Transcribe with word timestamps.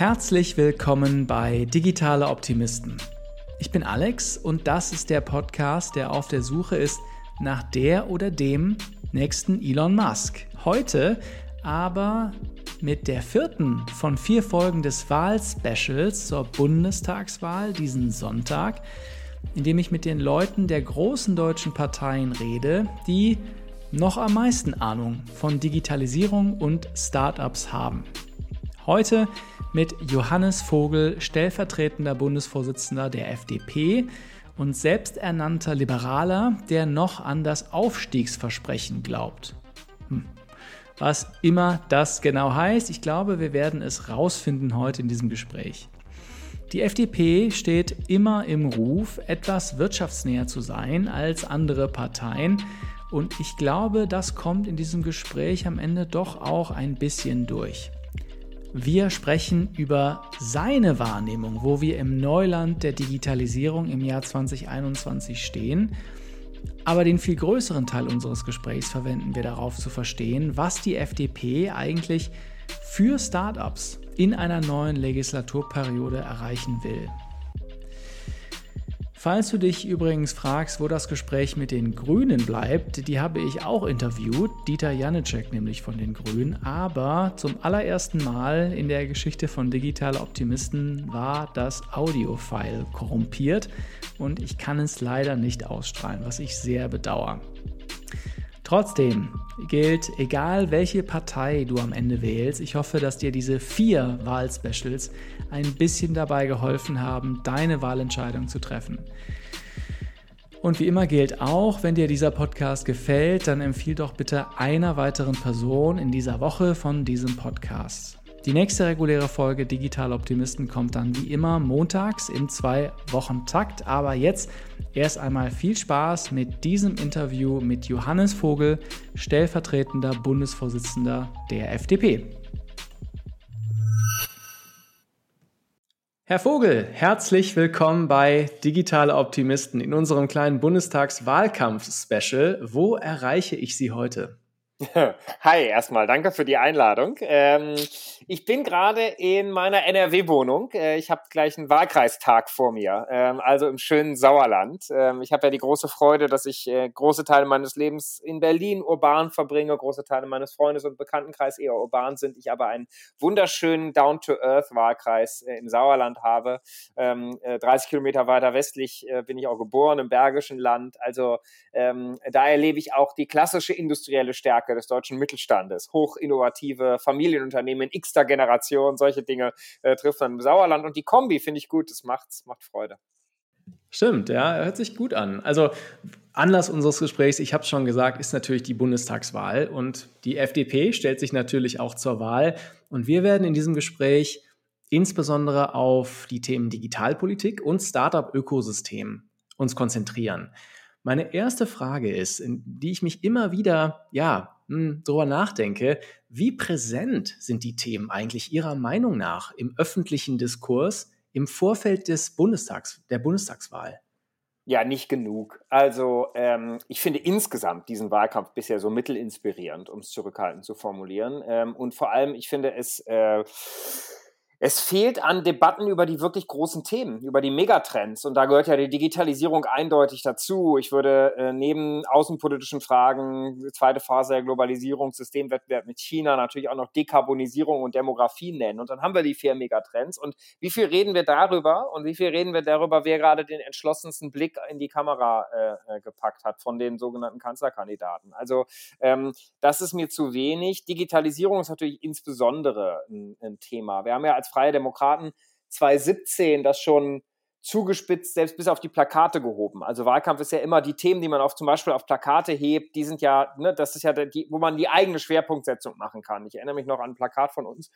Herzlich 0.00 0.56
willkommen 0.56 1.26
bei 1.26 1.66
Digitale 1.66 2.26
Optimisten. 2.28 2.96
Ich 3.58 3.70
bin 3.70 3.82
Alex 3.82 4.38
und 4.38 4.66
das 4.66 4.94
ist 4.94 5.10
der 5.10 5.20
Podcast, 5.20 5.94
der 5.94 6.10
auf 6.10 6.26
der 6.26 6.40
Suche 6.40 6.76
ist 6.76 6.98
nach 7.38 7.62
der 7.64 8.08
oder 8.08 8.30
dem 8.30 8.78
nächsten 9.12 9.60
Elon 9.60 9.94
Musk. 9.94 10.46
Heute 10.64 11.20
aber 11.62 12.32
mit 12.80 13.08
der 13.08 13.20
vierten 13.20 13.84
von 13.94 14.16
vier 14.16 14.42
Folgen 14.42 14.82
des 14.82 15.10
Wahlspecials 15.10 16.28
zur 16.28 16.44
Bundestagswahl 16.44 17.74
diesen 17.74 18.10
Sonntag, 18.10 18.80
in 19.54 19.64
dem 19.64 19.78
ich 19.78 19.90
mit 19.90 20.06
den 20.06 20.18
Leuten 20.18 20.66
der 20.66 20.80
großen 20.80 21.36
deutschen 21.36 21.74
Parteien 21.74 22.32
rede, 22.32 22.86
die 23.06 23.36
noch 23.92 24.16
am 24.16 24.32
meisten 24.32 24.72
Ahnung 24.72 25.24
von 25.34 25.60
Digitalisierung 25.60 26.54
und 26.54 26.88
Startups 26.94 27.70
haben. 27.70 28.04
Heute 28.86 29.28
mit 29.72 29.94
Johannes 30.10 30.62
Vogel, 30.62 31.20
stellvertretender 31.20 32.14
Bundesvorsitzender 32.14 33.10
der 33.10 33.30
FDP 33.30 34.06
und 34.56 34.76
selbsternannter 34.76 35.74
Liberaler, 35.74 36.56
der 36.68 36.86
noch 36.86 37.24
an 37.24 37.44
das 37.44 37.72
Aufstiegsversprechen 37.72 39.02
glaubt. 39.02 39.54
Hm. 40.08 40.24
Was 40.98 41.28
immer 41.40 41.80
das 41.88 42.20
genau 42.20 42.54
heißt, 42.54 42.90
ich 42.90 43.00
glaube, 43.00 43.40
wir 43.40 43.52
werden 43.52 43.80
es 43.80 44.08
rausfinden 44.08 44.76
heute 44.76 45.02
in 45.02 45.08
diesem 45.08 45.28
Gespräch. 45.28 45.88
Die 46.72 46.82
FDP 46.82 47.50
steht 47.50 48.08
immer 48.08 48.44
im 48.44 48.66
Ruf, 48.66 49.18
etwas 49.26 49.78
wirtschaftsnäher 49.78 50.46
zu 50.46 50.60
sein 50.60 51.08
als 51.08 51.44
andere 51.44 51.88
Parteien. 51.88 52.62
Und 53.10 53.40
ich 53.40 53.56
glaube, 53.56 54.06
das 54.06 54.36
kommt 54.36 54.68
in 54.68 54.76
diesem 54.76 55.02
Gespräch 55.02 55.66
am 55.66 55.78
Ende 55.80 56.06
doch 56.06 56.40
auch 56.40 56.70
ein 56.70 56.94
bisschen 56.94 57.46
durch. 57.46 57.90
Wir 58.72 59.10
sprechen 59.10 59.68
über 59.76 60.22
seine 60.38 60.98
Wahrnehmung, 60.98 61.60
wo 61.62 61.80
wir 61.80 61.98
im 61.98 62.18
Neuland 62.18 62.82
der 62.82 62.92
Digitalisierung 62.92 63.88
im 63.88 64.00
Jahr 64.00 64.22
2021 64.22 65.44
stehen 65.44 65.96
aber 66.84 67.04
den 67.04 67.18
viel 67.18 67.36
größeren 67.36 67.86
Teil 67.86 68.06
unseres 68.06 68.44
Gesprächs 68.44 68.90
verwenden 68.90 69.34
wir 69.34 69.42
darauf 69.42 69.76
zu 69.76 69.90
verstehen, 69.90 70.56
was 70.56 70.80
die 70.80 70.96
FDP 70.96 71.70
eigentlich 71.70 72.30
für 72.82 73.18
Startups 73.18 73.98
in 74.16 74.34
einer 74.34 74.60
neuen 74.60 74.96
Legislaturperiode 74.96 76.18
erreichen 76.18 76.82
will. 76.82 77.08
Falls 79.22 79.50
du 79.50 79.58
dich 79.58 79.86
übrigens 79.86 80.32
fragst, 80.32 80.80
wo 80.80 80.88
das 80.88 81.06
Gespräch 81.06 81.54
mit 81.54 81.72
den 81.72 81.94
Grünen 81.94 82.46
bleibt, 82.46 83.06
die 83.06 83.20
habe 83.20 83.38
ich 83.38 83.62
auch 83.62 83.84
interviewt, 83.84 84.50
Dieter 84.66 84.92
Janicek 84.92 85.52
nämlich 85.52 85.82
von 85.82 85.98
den 85.98 86.14
Grünen, 86.14 86.56
aber 86.64 87.34
zum 87.36 87.56
allerersten 87.60 88.24
Mal 88.24 88.72
in 88.72 88.88
der 88.88 89.06
Geschichte 89.06 89.46
von 89.46 89.70
Digitale 89.70 90.22
Optimisten 90.22 91.12
war 91.12 91.50
das 91.52 91.82
Audiofile 91.92 92.86
korrumpiert. 92.94 93.68
Und 94.16 94.40
ich 94.40 94.56
kann 94.56 94.78
es 94.78 95.02
leider 95.02 95.36
nicht 95.36 95.66
ausstrahlen, 95.66 96.20
was 96.24 96.38
ich 96.38 96.56
sehr 96.56 96.88
bedauere. 96.88 97.42
Trotzdem 98.70 99.30
gilt, 99.66 100.12
egal 100.20 100.70
welche 100.70 101.02
Partei 101.02 101.64
du 101.64 101.78
am 101.78 101.92
Ende 101.92 102.22
wählst, 102.22 102.60
ich 102.60 102.76
hoffe, 102.76 103.00
dass 103.00 103.18
dir 103.18 103.32
diese 103.32 103.58
vier 103.58 104.20
Wahlspecials 104.22 105.10
ein 105.50 105.74
bisschen 105.74 106.14
dabei 106.14 106.46
geholfen 106.46 107.02
haben, 107.02 107.40
deine 107.42 107.82
Wahlentscheidung 107.82 108.46
zu 108.46 108.60
treffen. 108.60 109.00
Und 110.62 110.78
wie 110.78 110.86
immer 110.86 111.08
gilt 111.08 111.40
auch, 111.40 111.82
wenn 111.82 111.96
dir 111.96 112.06
dieser 112.06 112.30
Podcast 112.30 112.84
gefällt, 112.84 113.48
dann 113.48 113.60
empfiehl 113.60 113.96
doch 113.96 114.12
bitte 114.12 114.46
einer 114.56 114.96
weiteren 114.96 115.34
Person 115.34 115.98
in 115.98 116.12
dieser 116.12 116.38
Woche 116.38 116.76
von 116.76 117.04
diesem 117.04 117.34
Podcast. 117.34 118.19
Die 118.46 118.54
nächste 118.54 118.86
reguläre 118.86 119.28
Folge 119.28 119.66
Digital 119.66 120.14
Optimisten 120.14 120.66
kommt 120.66 120.94
dann 120.94 121.14
wie 121.14 121.30
immer 121.30 121.58
montags 121.58 122.30
im 122.30 122.48
zwei 122.48 122.90
Wochen 123.10 123.44
Takt. 123.44 123.86
Aber 123.86 124.14
jetzt 124.14 124.50
erst 124.94 125.18
einmal 125.18 125.50
viel 125.50 125.76
Spaß 125.76 126.32
mit 126.32 126.64
diesem 126.64 126.94
Interview 126.94 127.60
mit 127.60 127.84
Johannes 127.84 128.32
Vogel, 128.32 128.78
stellvertretender 129.14 130.14
Bundesvorsitzender 130.14 131.30
der 131.50 131.74
FDP. 131.74 132.24
Herr 136.24 136.38
Vogel, 136.38 136.88
herzlich 136.92 137.56
willkommen 137.56 138.08
bei 138.08 138.48
Digitale 138.64 139.16
Optimisten 139.16 139.82
in 139.82 139.92
unserem 139.92 140.28
kleinen 140.28 140.60
Bundestagswahlkampf-Special. 140.60 142.60
Wo 142.62 142.96
erreiche 142.96 143.56
ich 143.56 143.76
Sie 143.76 143.90
heute? 143.90 144.39
Hi, 145.40 145.66
erstmal 145.66 146.06
danke 146.06 146.32
für 146.32 146.46
die 146.46 146.56
Einladung. 146.56 147.16
Ähm, 147.20 147.74
ich 148.26 148.46
bin 148.46 148.64
gerade 148.64 149.08
in 149.18 149.50
meiner 149.50 149.84
NRW-Wohnung. 149.84 150.70
Äh, 150.72 150.96
ich 150.96 151.10
habe 151.10 151.20
gleich 151.28 151.58
einen 151.58 151.68
Wahlkreistag 151.68 152.48
vor 152.48 152.72
mir, 152.72 153.06
ähm, 153.10 153.40
also 153.44 153.68
im 153.68 153.76
schönen 153.76 154.16
Sauerland. 154.16 154.86
Ähm, 154.90 155.20
ich 155.20 155.32
habe 155.32 155.48
ja 155.48 155.50
die 155.50 155.58
große 155.58 155.86
Freude, 155.88 156.28
dass 156.28 156.46
ich 156.46 156.66
äh, 156.66 156.88
große 156.88 157.24
Teile 157.24 157.44
meines 157.44 157.76
Lebens 157.76 158.20
in 158.24 158.40
Berlin 158.40 158.80
urban 158.80 159.30
verbringe, 159.30 159.76
große 159.76 160.02
Teile 160.04 160.26
meines 160.26 160.54
Freundes- 160.54 160.86
und 160.86 160.96
Bekanntenkreis 160.96 161.58
eher 161.58 161.74
urban 161.74 162.16
sind. 162.16 162.38
Ich 162.38 162.50
aber 162.50 162.68
einen 162.68 162.86
wunderschönen 163.18 163.92
Down-to-Earth-Wahlkreis 163.92 165.42
äh, 165.42 165.58
im 165.58 165.68
Sauerland 165.68 166.22
habe. 166.22 166.62
Ähm, 166.96 167.38
äh, 167.42 167.58
30 167.58 167.90
Kilometer 167.90 168.26
weiter 168.26 168.54
westlich 168.54 169.04
äh, 169.10 169.22
bin 169.22 169.36
ich 169.36 169.46
auch 169.46 169.58
geboren, 169.58 169.98
im 169.98 170.08
Bergischen 170.08 170.58
Land. 170.58 170.96
Also 171.02 171.36
ähm, 171.74 172.18
da 172.30 172.48
erlebe 172.48 172.78
ich 172.78 172.94
auch 172.94 173.12
die 173.12 173.26
klassische 173.26 173.74
industrielle 173.74 174.32
Stärke 174.32 174.69
Stärke 174.70 174.74
des 174.74 174.86
deutschen 174.86 175.18
Mittelstandes. 175.18 175.92
Hochinnovative 175.92 176.98
Familienunternehmen 176.98 177.88
in 177.88 177.90
x-ter 177.92 178.24
Generation, 178.24 178.96
solche 178.96 179.22
Dinge 179.22 179.52
äh, 179.82 179.96
trifft 179.96 180.20
man 180.20 180.32
im 180.32 180.40
Sauerland. 180.40 180.84
Und 180.84 180.96
die 180.96 181.02
Kombi 181.02 181.40
finde 181.40 181.58
ich 181.58 181.68
gut, 181.68 181.90
das 181.90 182.04
macht, 182.04 182.28
macht 182.46 182.62
Freude. 182.62 182.96
Stimmt, 183.90 184.28
ja, 184.28 184.56
hört 184.56 184.76
sich 184.76 184.96
gut 184.96 185.14
an. 185.14 185.40
Also 185.40 185.70
Anlass 186.32 186.70
unseres 186.70 187.00
Gesprächs, 187.00 187.40
ich 187.40 187.52
habe 187.52 187.62
es 187.62 187.68
schon 187.68 187.84
gesagt, 187.84 188.20
ist 188.20 188.32
natürlich 188.32 188.62
die 188.62 188.74
Bundestagswahl 188.74 189.66
und 189.66 190.08
die 190.24 190.36
FDP 190.36 190.92
stellt 190.92 191.18
sich 191.18 191.32
natürlich 191.32 191.80
auch 191.80 191.94
zur 191.94 192.20
Wahl 192.20 192.56
und 192.88 193.06
wir 193.06 193.22
werden 193.24 193.44
in 193.44 193.54
diesem 193.54 193.74
Gespräch 193.74 194.44
insbesondere 194.90 195.74
auf 195.74 196.26
die 196.30 196.40
Themen 196.40 196.70
Digitalpolitik 196.70 197.62
und 197.62 197.80
Startup-Ökosystem 197.80 199.28
uns 199.56 199.74
konzentrieren. 199.74 200.52
Meine 201.02 201.32
erste 201.32 201.66
Frage 201.66 202.14
ist, 202.14 202.42
die 202.46 202.90
ich 202.90 203.02
mich 203.02 203.24
immer 203.24 203.52
wieder 203.52 204.06
ja 204.12 204.59
hm, 204.70 205.02
darüber 205.04 205.26
nachdenke, 205.26 205.98
wie 206.28 206.52
präsent 206.52 207.36
sind 207.40 207.64
die 207.64 207.74
Themen 207.74 208.08
eigentlich 208.08 208.52
Ihrer 208.52 208.76
Meinung 208.76 209.16
nach 209.16 209.52
im 209.52 209.74
öffentlichen 209.76 210.38
Diskurs 210.38 211.10
im 211.32 211.48
Vorfeld 211.48 212.06
des 212.06 212.36
Bundestags, 212.36 213.02
der 213.10 213.18
Bundestagswahl? 213.18 214.00
Ja, 214.66 214.84
nicht 214.84 215.08
genug. 215.08 215.60
Also 215.68 216.28
ähm, 216.36 216.78
ich 216.86 217.00
finde 217.00 217.18
insgesamt 217.18 217.88
diesen 217.88 218.12
Wahlkampf 218.12 218.50
bisher 218.50 218.78
so 218.78 218.90
mittelinspirierend, 218.90 219.90
um 219.90 219.98
es 219.98 220.10
zurückhaltend 220.10 220.64
zu 220.64 220.74
formulieren. 220.74 221.42
Ähm, 221.44 221.74
und 221.74 221.92
vor 221.92 222.12
allem, 222.12 222.36
ich 222.36 222.48
finde 222.48 222.74
es 222.74 223.00
äh, 223.06 223.42
es 224.62 224.78
fehlt 224.78 225.24
an 225.24 225.42
Debatten 225.42 225.88
über 225.88 226.04
die 226.04 226.20
wirklich 226.20 226.46
großen 226.46 226.84
Themen, 226.84 227.22
über 227.22 227.40
die 227.40 227.50
Megatrends. 227.50 228.26
Und 228.26 228.34
da 228.34 228.44
gehört 228.44 228.66
ja 228.66 228.76
die 228.76 228.90
Digitalisierung 228.90 229.64
eindeutig 229.64 230.22
dazu. 230.22 230.76
Ich 230.76 230.92
würde 230.92 231.34
äh, 231.38 231.52
neben 231.54 232.04
außenpolitischen 232.04 232.82
Fragen, 232.82 233.70
zweite 233.72 234.00
Phase 234.00 234.34
der 234.34 234.42
Globalisierung, 234.42 235.12
Systemwettbewerb 235.12 235.86
mit 235.86 235.98
China, 235.98 236.36
natürlich 236.36 236.68
auch 236.68 236.74
noch 236.74 236.92
Dekarbonisierung 236.92 237.82
und 237.82 237.94
Demografie 237.94 238.52
nennen. 238.52 238.80
Und 238.80 238.90
dann 238.90 239.00
haben 239.00 239.14
wir 239.14 239.22
die 239.22 239.32
vier 239.32 239.54
Megatrends. 239.54 240.18
Und 240.18 240.34
wie 240.60 240.70
viel 240.70 240.84
reden 240.84 241.14
wir 241.14 241.24
darüber 241.24 241.90
und 241.94 242.04
wie 242.04 242.14
viel 242.14 242.28
reden 242.28 242.52
wir 242.52 242.62
darüber, 242.62 243.06
wer 243.06 243.16
gerade 243.16 243.46
den 243.46 243.60
entschlossensten 243.60 244.30
Blick 244.30 244.58
in 244.68 244.78
die 244.78 244.88
Kamera 244.88 245.46
äh, 245.54 245.96
äh 245.96 246.00
gepackt 246.02 246.44
hat 246.44 246.60
von 246.60 246.78
den 246.78 246.98
sogenannten 246.98 247.38
Kanzlerkandidaten? 247.38 248.34
Also 248.34 248.66
ähm, 249.00 249.32
das 249.62 249.80
ist 249.80 249.94
mir 249.94 250.10
zu 250.10 250.34
wenig. 250.34 250.84
Digitalisierung 250.84 251.60
ist 251.60 251.70
natürlich 251.70 252.02
insbesondere 252.02 253.00
ein, 253.08 253.38
ein 253.40 253.58
Thema. 253.58 254.04
Wir 254.04 254.12
haben 254.12 254.26
ja 254.26 254.34
als 254.34 254.49
Freie 254.50 254.72
Demokraten 254.72 255.32
2017 255.68 256.62
das 256.62 256.80
schon 256.80 257.22
zugespitzt, 257.62 258.34
selbst 258.34 258.56
bis 258.56 258.68
auf 258.68 258.80
die 258.80 258.88
Plakate 258.88 259.40
gehoben. 259.40 259.82
Also 259.82 260.04
Wahlkampf 260.06 260.40
ist 260.40 260.52
ja 260.52 260.60
immer 260.60 260.80
die 260.80 260.94
Themen, 260.94 261.20
die 261.20 261.28
man 261.28 261.40
auf 261.40 261.54
zum 261.54 261.66
Beispiel 261.66 261.92
auf 261.92 262.06
Plakate 262.06 262.52
hebt, 262.52 262.94
die 262.94 263.04
sind 263.04 263.20
ja, 263.20 263.52
ne, 263.58 263.74
das 263.74 263.96
ist 263.96 264.02
ja 264.02 264.12
die, 264.12 264.46
wo 264.50 264.58
man 264.58 264.76
die 264.76 264.88
eigene 264.88 265.18
Schwerpunktsetzung 265.18 265.96
machen 265.98 266.22
kann. 266.22 266.46
Ich 266.46 266.54
erinnere 266.54 266.74
mich 266.74 266.86
noch 266.86 267.00
an 267.00 267.10
ein 267.10 267.14
Plakat 267.14 267.52
von 267.52 267.66
uns. 267.66 267.90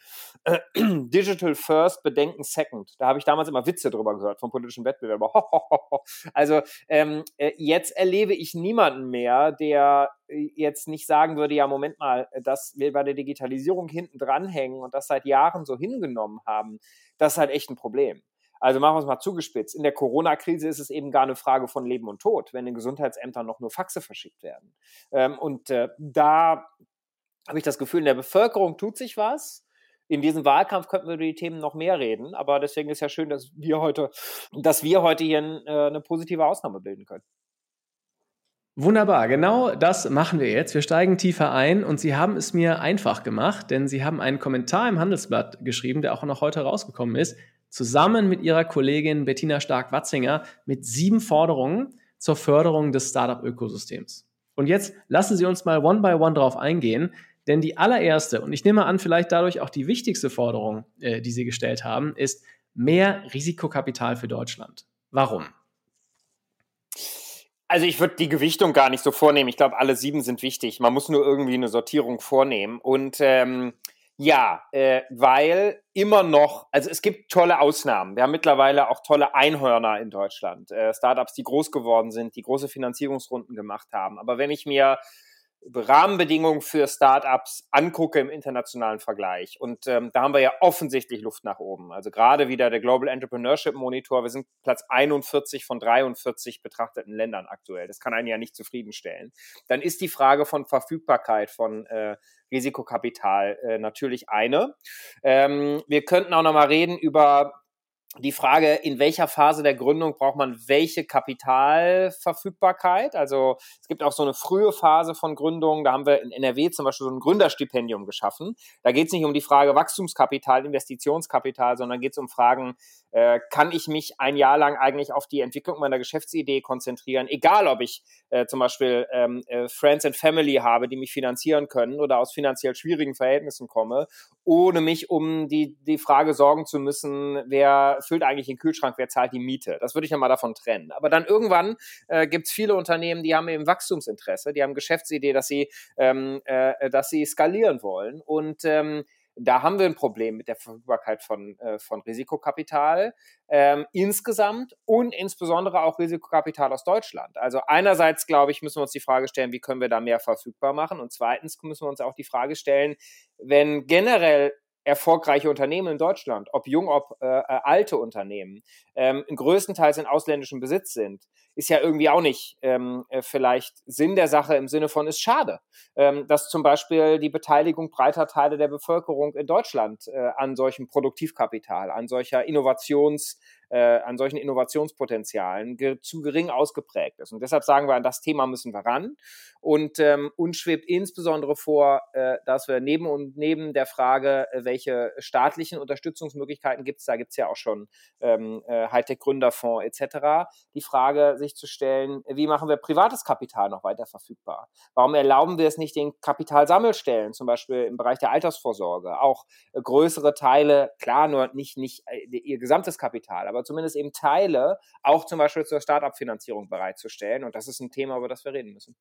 Äh, 0.44 0.58
Digital 0.76 1.54
First, 1.54 2.02
Bedenken 2.02 2.42
Second. 2.42 2.94
Da 2.98 3.06
habe 3.06 3.18
ich 3.18 3.24
damals 3.24 3.48
immer 3.48 3.66
Witze 3.66 3.90
drüber 3.90 4.16
gehört 4.16 4.38
vom 4.38 4.50
politischen 4.50 4.84
Wettbewerber. 4.84 5.32
also 6.34 6.60
ähm, 6.88 7.24
äh, 7.38 7.52
jetzt 7.56 7.96
erlebe 7.96 8.34
ich 8.34 8.54
niemanden 8.54 9.08
mehr, 9.08 9.52
der 9.52 10.10
äh, 10.28 10.50
jetzt 10.56 10.88
nicht 10.88 11.06
sagen 11.06 11.36
würde, 11.36 11.54
ja, 11.54 11.66
Moment 11.66 11.98
mal, 11.98 12.28
dass 12.42 12.74
wir 12.76 12.92
bei 12.92 13.02
der 13.02 13.14
Digitalisierung 13.14 13.88
hinten 13.88 14.18
dranhängen 14.18 14.82
und 14.82 14.92
das 14.92 15.06
seit 15.06 15.24
Jahren 15.24 15.64
so 15.64 15.78
hingenommen 15.78 16.40
haben, 16.46 16.78
das 17.16 17.34
ist 17.34 17.38
halt 17.38 17.50
echt 17.50 17.70
ein 17.70 17.76
Problem. 17.76 18.22
Also 18.64 18.80
machen 18.80 18.94
wir 18.94 19.00
es 19.00 19.04
mal 19.04 19.18
zugespitzt. 19.18 19.74
In 19.74 19.82
der 19.82 19.92
Corona-Krise 19.92 20.68
ist 20.68 20.78
es 20.78 20.88
eben 20.88 21.10
gar 21.10 21.24
eine 21.24 21.36
Frage 21.36 21.68
von 21.68 21.84
Leben 21.84 22.08
und 22.08 22.22
Tod, 22.22 22.54
wenn 22.54 22.66
in 22.66 22.74
Gesundheitsämtern 22.74 23.44
noch 23.44 23.60
nur 23.60 23.70
Faxe 23.70 24.00
verschickt 24.00 24.42
werden. 24.42 24.74
Ähm, 25.12 25.38
und 25.38 25.68
äh, 25.68 25.90
da 25.98 26.64
habe 27.46 27.58
ich 27.58 27.62
das 27.62 27.76
Gefühl, 27.76 27.98
in 27.98 28.06
der 28.06 28.14
Bevölkerung 28.14 28.78
tut 28.78 28.96
sich 28.96 29.18
was. 29.18 29.66
in 30.08 30.22
diesem 30.22 30.46
Wahlkampf 30.46 30.88
könnten 30.88 31.08
wir 31.08 31.14
über 31.14 31.24
die 31.24 31.34
Themen 31.34 31.58
noch 31.58 31.74
mehr 31.74 31.98
reden, 31.98 32.34
aber 32.34 32.58
deswegen 32.58 32.88
ist 32.88 33.00
ja 33.00 33.10
schön, 33.10 33.28
dass 33.28 33.50
wir 33.54 33.80
heute, 33.80 34.10
dass 34.52 34.82
wir 34.82 35.02
heute 35.02 35.24
hier 35.24 35.62
äh, 35.66 35.86
eine 35.88 36.00
positive 36.00 36.46
Ausnahme 36.46 36.80
bilden 36.80 37.04
können. 37.04 37.24
Wunderbar, 38.76 39.28
genau 39.28 39.74
das 39.74 40.08
machen 40.08 40.40
wir 40.40 40.50
jetzt. 40.50 40.74
Wir 40.74 40.82
steigen 40.82 41.18
tiefer 41.18 41.52
ein 41.52 41.84
und 41.84 42.00
Sie 42.00 42.16
haben 42.16 42.36
es 42.36 42.54
mir 42.54 42.80
einfach 42.80 43.24
gemacht, 43.24 43.70
denn 43.70 43.88
Sie 43.88 44.04
haben 44.04 44.22
einen 44.22 44.38
Kommentar 44.38 44.88
im 44.88 44.98
Handelsblatt 44.98 45.58
geschrieben, 45.62 46.00
der 46.00 46.14
auch 46.14 46.22
noch 46.22 46.40
heute 46.40 46.62
rausgekommen 46.62 47.14
ist, 47.16 47.36
zusammen 47.74 48.28
mit 48.28 48.40
Ihrer 48.40 48.64
Kollegin 48.64 49.24
Bettina 49.24 49.58
Stark-Watzinger 49.58 50.44
mit 50.64 50.86
sieben 50.86 51.20
Forderungen 51.20 51.98
zur 52.18 52.36
Förderung 52.36 52.92
des 52.92 53.10
Startup-Ökosystems. 53.10 54.28
Und 54.54 54.68
jetzt 54.68 54.94
lassen 55.08 55.36
Sie 55.36 55.44
uns 55.44 55.64
mal 55.64 55.84
one 55.84 56.00
by 56.00 56.12
one 56.12 56.34
drauf 56.34 56.56
eingehen, 56.56 57.12
denn 57.48 57.60
die 57.60 57.76
allererste, 57.76 58.42
und 58.42 58.52
ich 58.52 58.64
nehme 58.64 58.86
an, 58.86 59.00
vielleicht 59.00 59.32
dadurch 59.32 59.60
auch 59.60 59.70
die 59.70 59.88
wichtigste 59.88 60.30
Forderung, 60.30 60.84
äh, 61.00 61.20
die 61.20 61.32
Sie 61.32 61.44
gestellt 61.44 61.82
haben, 61.82 62.14
ist 62.14 62.44
mehr 62.74 63.24
Risikokapital 63.34 64.14
für 64.14 64.28
Deutschland. 64.28 64.86
Warum? 65.10 65.46
Also 67.66 67.86
ich 67.86 67.98
würde 67.98 68.14
die 68.14 68.28
Gewichtung 68.28 68.72
gar 68.72 68.88
nicht 68.88 69.02
so 69.02 69.10
vornehmen. 69.10 69.48
Ich 69.48 69.56
glaube, 69.56 69.78
alle 69.78 69.96
sieben 69.96 70.22
sind 70.22 70.42
wichtig. 70.42 70.78
Man 70.78 70.92
muss 70.92 71.08
nur 71.08 71.24
irgendwie 71.24 71.54
eine 71.54 71.68
Sortierung 71.68 72.20
vornehmen. 72.20 72.78
Und 72.78 73.16
ähm, 73.18 73.72
ja, 74.16 74.62
äh, 74.70 75.02
weil 75.10 75.82
immer 75.92 76.22
noch, 76.22 76.68
also 76.70 76.88
es 76.88 77.02
gibt 77.02 77.32
tolle 77.32 77.60
Ausnahmen. 77.60 78.14
Wir 78.14 78.22
haben 78.22 78.30
mittlerweile 78.30 78.88
auch 78.88 79.00
tolle 79.00 79.34
Einhörner 79.34 80.00
in 80.00 80.10
Deutschland. 80.10 80.70
Äh, 80.70 80.94
Startups, 80.94 81.34
die 81.34 81.42
groß 81.42 81.72
geworden 81.72 82.12
sind, 82.12 82.36
die 82.36 82.42
große 82.42 82.68
Finanzierungsrunden 82.68 83.56
gemacht 83.56 83.88
haben. 83.92 84.18
Aber 84.18 84.38
wenn 84.38 84.50
ich 84.50 84.66
mir 84.66 84.98
Rahmenbedingungen 85.72 86.60
für 86.60 86.86
Startups 86.86 87.66
angucke 87.70 88.20
im 88.20 88.28
internationalen 88.28 89.00
Vergleich. 89.00 89.60
Und 89.60 89.86
ähm, 89.86 90.10
da 90.12 90.22
haben 90.22 90.34
wir 90.34 90.40
ja 90.40 90.52
offensichtlich 90.60 91.22
Luft 91.22 91.44
nach 91.44 91.58
oben. 91.58 91.92
Also 91.92 92.10
gerade 92.10 92.48
wieder 92.48 92.70
der 92.70 92.80
Global 92.80 93.08
Entrepreneurship 93.08 93.74
Monitor. 93.74 94.22
Wir 94.22 94.30
sind 94.30 94.46
Platz 94.62 94.84
41 94.88 95.64
von 95.64 95.78
43 95.78 96.62
betrachteten 96.62 97.14
Ländern 97.14 97.46
aktuell. 97.46 97.86
Das 97.86 98.00
kann 98.00 98.14
einen 98.14 98.28
ja 98.28 98.38
nicht 98.38 98.54
zufriedenstellen. 98.54 99.32
Dann 99.68 99.80
ist 99.80 100.00
die 100.00 100.08
Frage 100.08 100.44
von 100.44 100.66
Verfügbarkeit 100.66 101.50
von 101.50 101.86
äh, 101.86 102.16
Risikokapital 102.50 103.58
äh, 103.62 103.78
natürlich 103.78 104.28
eine. 104.28 104.74
Ähm, 105.22 105.82
wir 105.88 106.04
könnten 106.04 106.34
auch 106.34 106.42
noch 106.42 106.52
mal 106.52 106.66
reden 106.66 106.98
über 106.98 107.63
die 108.18 108.32
Frage, 108.32 108.74
in 108.74 108.98
welcher 108.98 109.28
Phase 109.28 109.62
der 109.62 109.74
Gründung 109.74 110.16
braucht 110.16 110.36
man 110.36 110.58
welche 110.66 111.04
Kapitalverfügbarkeit? 111.04 113.16
Also 113.16 113.56
es 113.80 113.88
gibt 113.88 114.02
auch 114.02 114.12
so 114.12 114.22
eine 114.22 114.34
frühe 114.34 114.72
Phase 114.72 115.14
von 115.14 115.34
Gründung. 115.34 115.84
Da 115.84 115.92
haben 115.92 116.06
wir 116.06 116.22
in 116.22 116.30
NRW 116.30 116.70
zum 116.70 116.84
Beispiel 116.84 117.06
so 117.06 117.12
ein 117.12 117.20
Gründerstipendium 117.20 118.06
geschaffen. 118.06 118.56
Da 118.82 118.92
geht 118.92 119.08
es 119.08 119.12
nicht 119.12 119.24
um 119.24 119.34
die 119.34 119.40
Frage 119.40 119.74
Wachstumskapital, 119.74 120.64
Investitionskapital, 120.64 121.76
sondern 121.76 122.00
geht 122.00 122.12
es 122.12 122.18
um 122.18 122.28
Fragen, 122.28 122.76
äh, 123.10 123.40
kann 123.50 123.72
ich 123.72 123.88
mich 123.88 124.14
ein 124.18 124.36
Jahr 124.36 124.58
lang 124.58 124.76
eigentlich 124.76 125.12
auf 125.12 125.26
die 125.26 125.40
Entwicklung 125.40 125.78
meiner 125.78 125.98
Geschäftsidee 125.98 126.60
konzentrieren, 126.60 127.28
egal 127.28 127.68
ob 127.68 127.80
ich 127.80 128.02
äh, 128.30 128.46
zum 128.46 128.58
Beispiel 128.58 129.06
ähm, 129.12 129.42
äh, 129.46 129.68
Friends 129.68 130.04
and 130.04 130.16
Family 130.16 130.54
habe, 130.54 130.88
die 130.88 130.96
mich 130.96 131.12
finanzieren 131.12 131.68
können 131.68 132.00
oder 132.00 132.18
aus 132.18 132.32
finanziell 132.32 132.74
schwierigen 132.74 133.14
Verhältnissen 133.14 133.68
komme, 133.68 134.08
ohne 134.44 134.80
mich 134.80 135.10
um 135.10 135.48
die, 135.48 135.76
die 135.86 135.98
Frage 135.98 136.34
sorgen 136.34 136.66
zu 136.66 136.78
müssen, 136.78 137.42
wer 137.46 137.98
füllt 138.06 138.22
eigentlich 138.22 138.46
den 138.46 138.58
Kühlschrank, 138.58 138.94
wer 138.98 139.08
zahlt 139.08 139.32
die 139.32 139.38
Miete. 139.38 139.78
Das 139.80 139.94
würde 139.94 140.04
ich 140.04 140.10
ja 140.10 140.16
mal 140.16 140.28
davon 140.28 140.54
trennen. 140.54 140.92
Aber 140.92 141.08
dann 141.08 141.24
irgendwann 141.24 141.76
äh, 142.08 142.26
gibt 142.26 142.46
es 142.46 142.52
viele 142.52 142.74
Unternehmen, 142.74 143.22
die 143.22 143.34
haben 143.34 143.48
eben 143.48 143.66
Wachstumsinteresse, 143.66 144.52
die 144.52 144.62
haben 144.62 144.74
Geschäftsidee, 144.74 145.32
dass 145.32 145.46
sie, 145.46 145.70
ähm, 145.96 146.40
äh, 146.44 146.90
dass 146.90 147.10
sie 147.10 147.24
skalieren 147.24 147.82
wollen. 147.82 148.20
Und 148.20 148.64
ähm, 148.64 149.04
da 149.36 149.62
haben 149.62 149.78
wir 149.78 149.86
ein 149.86 149.94
Problem 149.94 150.36
mit 150.36 150.48
der 150.48 150.56
Verfügbarkeit 150.56 151.22
von, 151.22 151.58
äh, 151.58 151.78
von 151.78 152.02
Risikokapital 152.02 153.14
ähm, 153.48 153.86
insgesamt 153.92 154.76
und 154.84 155.12
insbesondere 155.12 155.82
auch 155.82 155.98
Risikokapital 155.98 156.72
aus 156.72 156.84
Deutschland. 156.84 157.36
Also 157.36 157.60
einerseits, 157.66 158.26
glaube 158.26 158.52
ich, 158.52 158.62
müssen 158.62 158.76
wir 158.76 158.82
uns 158.82 158.92
die 158.92 159.00
Frage 159.00 159.28
stellen, 159.28 159.52
wie 159.52 159.60
können 159.60 159.80
wir 159.80 159.88
da 159.88 160.00
mehr 160.00 160.20
verfügbar 160.20 160.72
machen? 160.72 161.00
Und 161.00 161.12
zweitens 161.12 161.60
müssen 161.62 161.84
wir 161.84 161.90
uns 161.90 162.00
auch 162.00 162.14
die 162.14 162.24
Frage 162.24 162.54
stellen, 162.54 162.94
wenn 163.38 163.86
generell 163.86 164.52
erfolgreiche 164.84 165.50
Unternehmen 165.50 165.88
in 165.88 165.98
Deutschland, 165.98 166.48
ob 166.52 166.66
jung, 166.66 166.88
ob 166.88 167.16
äh, 167.20 167.26
äh, 167.26 167.42
alte 167.46 167.96
Unternehmen, 167.96 168.62
ähm, 168.94 169.24
größtenteils 169.34 169.98
in 169.98 170.06
ausländischem 170.06 170.60
Besitz 170.60 170.92
sind, 170.92 171.24
ist 171.54 171.68
ja 171.68 171.80
irgendwie 171.80 172.08
auch 172.08 172.20
nicht 172.20 172.56
ähm, 172.62 173.04
äh, 173.08 173.22
vielleicht 173.22 173.82
Sinn 173.86 174.16
der 174.16 174.28
Sache 174.28 174.56
im 174.56 174.68
Sinne 174.68 174.88
von 174.88 175.06
ist 175.06 175.20
schade, 175.20 175.60
ähm, 175.96 176.26
dass 176.26 176.48
zum 176.48 176.62
Beispiel 176.62 177.18
die 177.18 177.30
Beteiligung 177.30 177.90
breiter 177.90 178.26
Teile 178.26 178.56
der 178.56 178.68
Bevölkerung 178.68 179.34
in 179.34 179.46
Deutschland 179.46 180.08
äh, 180.08 180.30
an 180.36 180.56
solchem 180.56 180.88
Produktivkapital, 180.88 181.90
an 181.90 182.08
solcher 182.08 182.46
Innovations- 182.46 183.38
äh, 183.74 184.00
an 184.04 184.16
solchen 184.16 184.36
Innovationspotenzialen 184.36 185.76
ge 185.76 186.00
zu 186.00 186.22
gering 186.22 186.48
ausgeprägt 186.48 187.18
ist. 187.18 187.32
Und 187.32 187.42
deshalb 187.42 187.64
sagen 187.64 187.88
wir, 187.88 187.94
an 187.94 188.04
das 188.04 188.20
Thema 188.20 188.46
müssen 188.46 188.72
wir 188.72 188.80
ran. 188.80 189.16
Und 189.60 189.98
ähm, 189.98 190.30
uns 190.36 190.58
schwebt 190.58 190.84
insbesondere 190.86 191.56
vor, 191.56 192.02
äh, 192.12 192.36
dass 192.46 192.68
wir 192.68 192.80
neben 192.80 193.06
und 193.06 193.36
neben 193.36 193.72
der 193.72 193.86
Frage, 193.86 194.46
äh, 194.52 194.64
welche 194.64 195.12
staatlichen 195.18 195.78
Unterstützungsmöglichkeiten 195.78 196.84
gibt 196.84 197.00
es, 197.00 197.06
da 197.06 197.16
gibt 197.16 197.30
es 197.30 197.36
ja 197.36 197.48
auch 197.48 197.56
schon 197.56 197.88
ähm, 198.20 198.62
äh, 198.68 198.88
Hightech-Gründerfonds 198.88 199.84
etc., 199.84 200.48
die 200.74 200.82
Frage 200.82 201.36
sich 201.44 201.56
zu 201.56 201.66
stellen, 201.66 202.22
wie 202.26 202.46
machen 202.46 202.68
wir 202.68 202.76
privates 202.76 203.24
Kapital 203.24 203.68
noch 203.68 203.84
weiter 203.84 204.06
verfügbar? 204.06 204.68
Warum 204.94 205.14
erlauben 205.14 205.58
wir 205.58 205.68
es 205.68 205.78
nicht 205.78 205.94
den 205.96 206.12
Kapitalsammelstellen, 206.20 207.32
zum 207.32 207.46
Beispiel 207.46 207.84
im 207.84 207.96
Bereich 207.96 208.18
der 208.18 208.30
Altersvorsorge, 208.32 209.20
auch 209.20 209.44
äh, 209.72 209.80
größere 209.80 210.34
Teile, 210.34 210.92
klar, 210.98 211.28
nur 211.28 211.50
nicht, 211.54 211.76
nicht 211.76 212.02
äh, 212.06 212.24
ihr 212.26 212.58
gesamtes 212.58 212.98
Kapital, 212.98 213.46
aber 213.46 213.64
zumindest 213.64 213.96
eben 213.96 214.12
Teile 214.12 214.78
auch 215.02 215.24
zum 215.24 215.38
Beispiel 215.38 215.64
zur 215.64 215.80
Startup-Finanzierung 215.80 216.68
bereitzustellen. 216.68 217.44
Und 217.44 217.54
das 217.54 217.68
ist 217.68 217.80
ein 217.80 217.90
Thema, 217.90 218.16
über 218.16 218.28
das 218.28 218.44
wir 218.44 218.52
reden 218.52 218.72
müssen. 218.72 218.96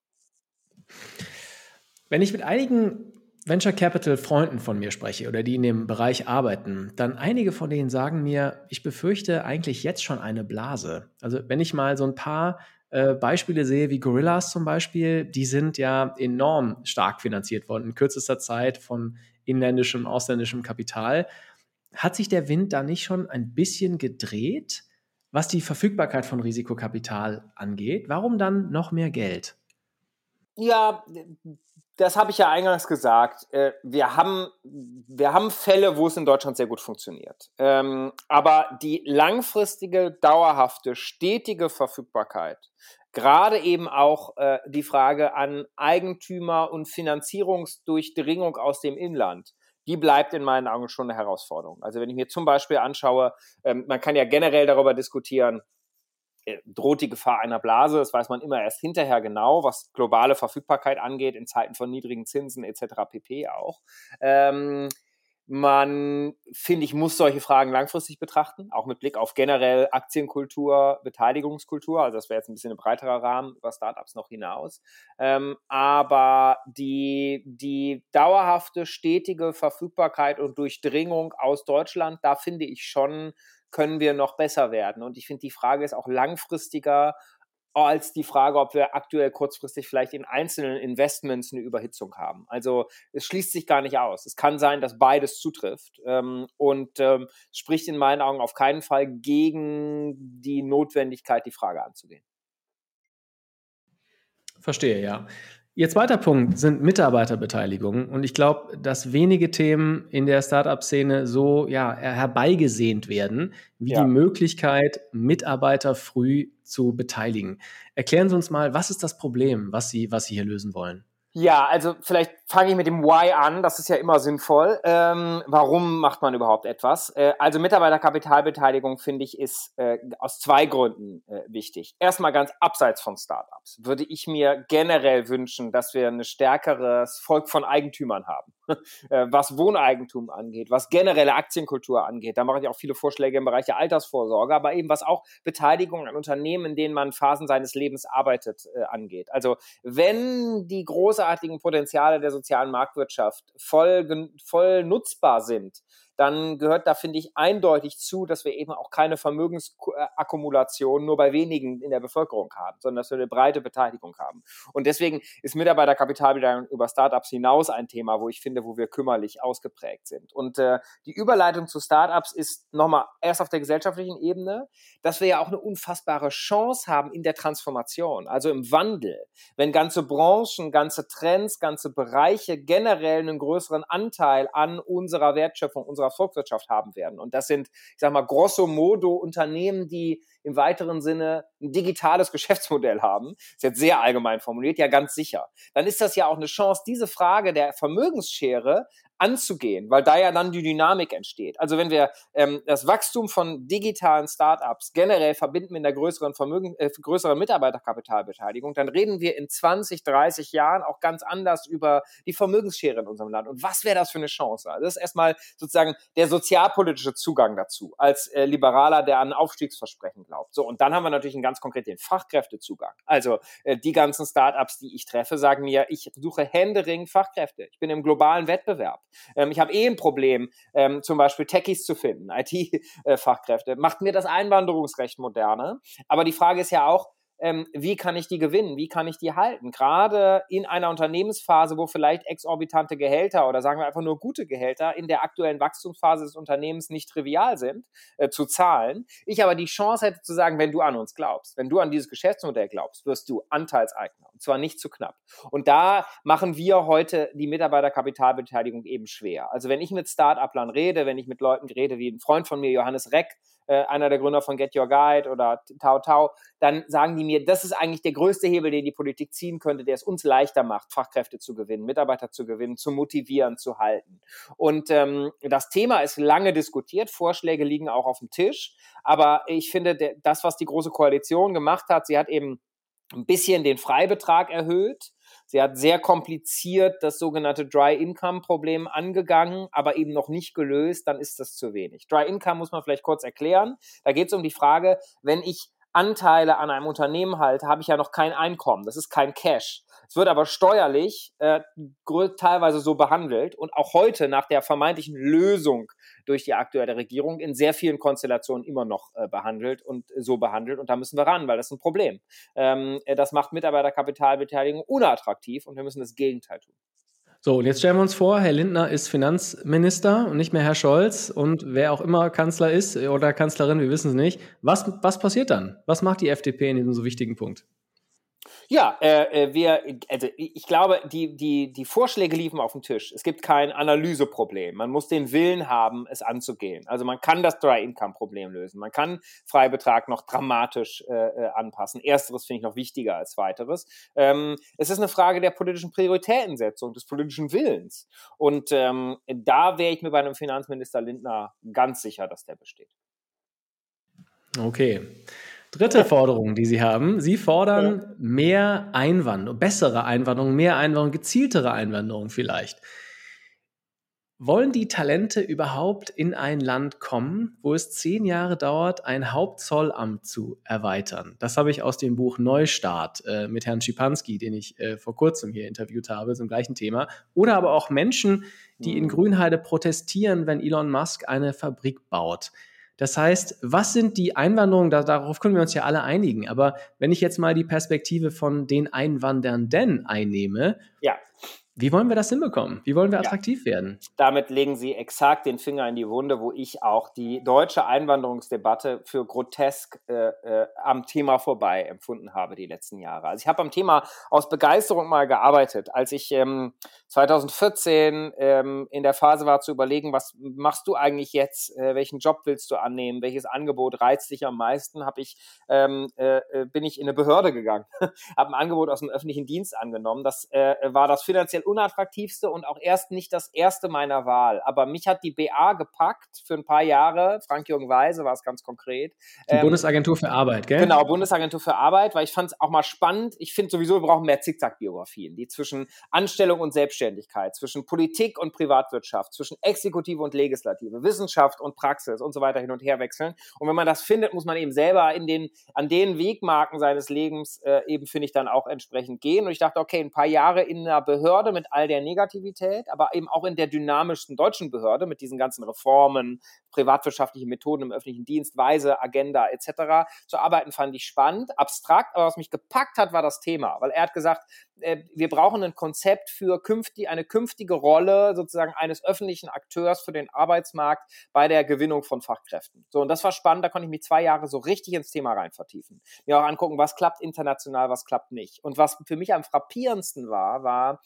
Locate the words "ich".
2.21-2.33, 8.69-8.83, 11.59-11.73, 32.31-32.39, 52.09-52.15, 66.85-66.93, 82.65-82.85, 85.17-85.27, 108.23-108.35, 122.69-122.75, 129.23-129.39, 134.03-134.27, 142.61-142.67, 157.19-157.31, 168.29-168.41, 187.71-187.99, 224.95-225.05, 225.89-226.11, 227.71-227.79, 229.51-229.59, 238.15-238.27, 239.07-239.17, 249.25-249.43, 259.81-259.91, 261.17-261.27, 279.47-279.71, 295.41-295.69, 297.81-297.87, 330.37-330.65, 342.59-342.63, 349.93-350.01, 371.71-371.81, 374.53-374.77, 387.11-387.21, 396.51-396.83, 403.41-403.47, 406.11-406.31, 415.21-415.37, 416.83-416.99, 432.23-432.31, 433.39-433.53, 448.25-448.31, 449.51-449.59, 460.95-461.05, 473.85-473.89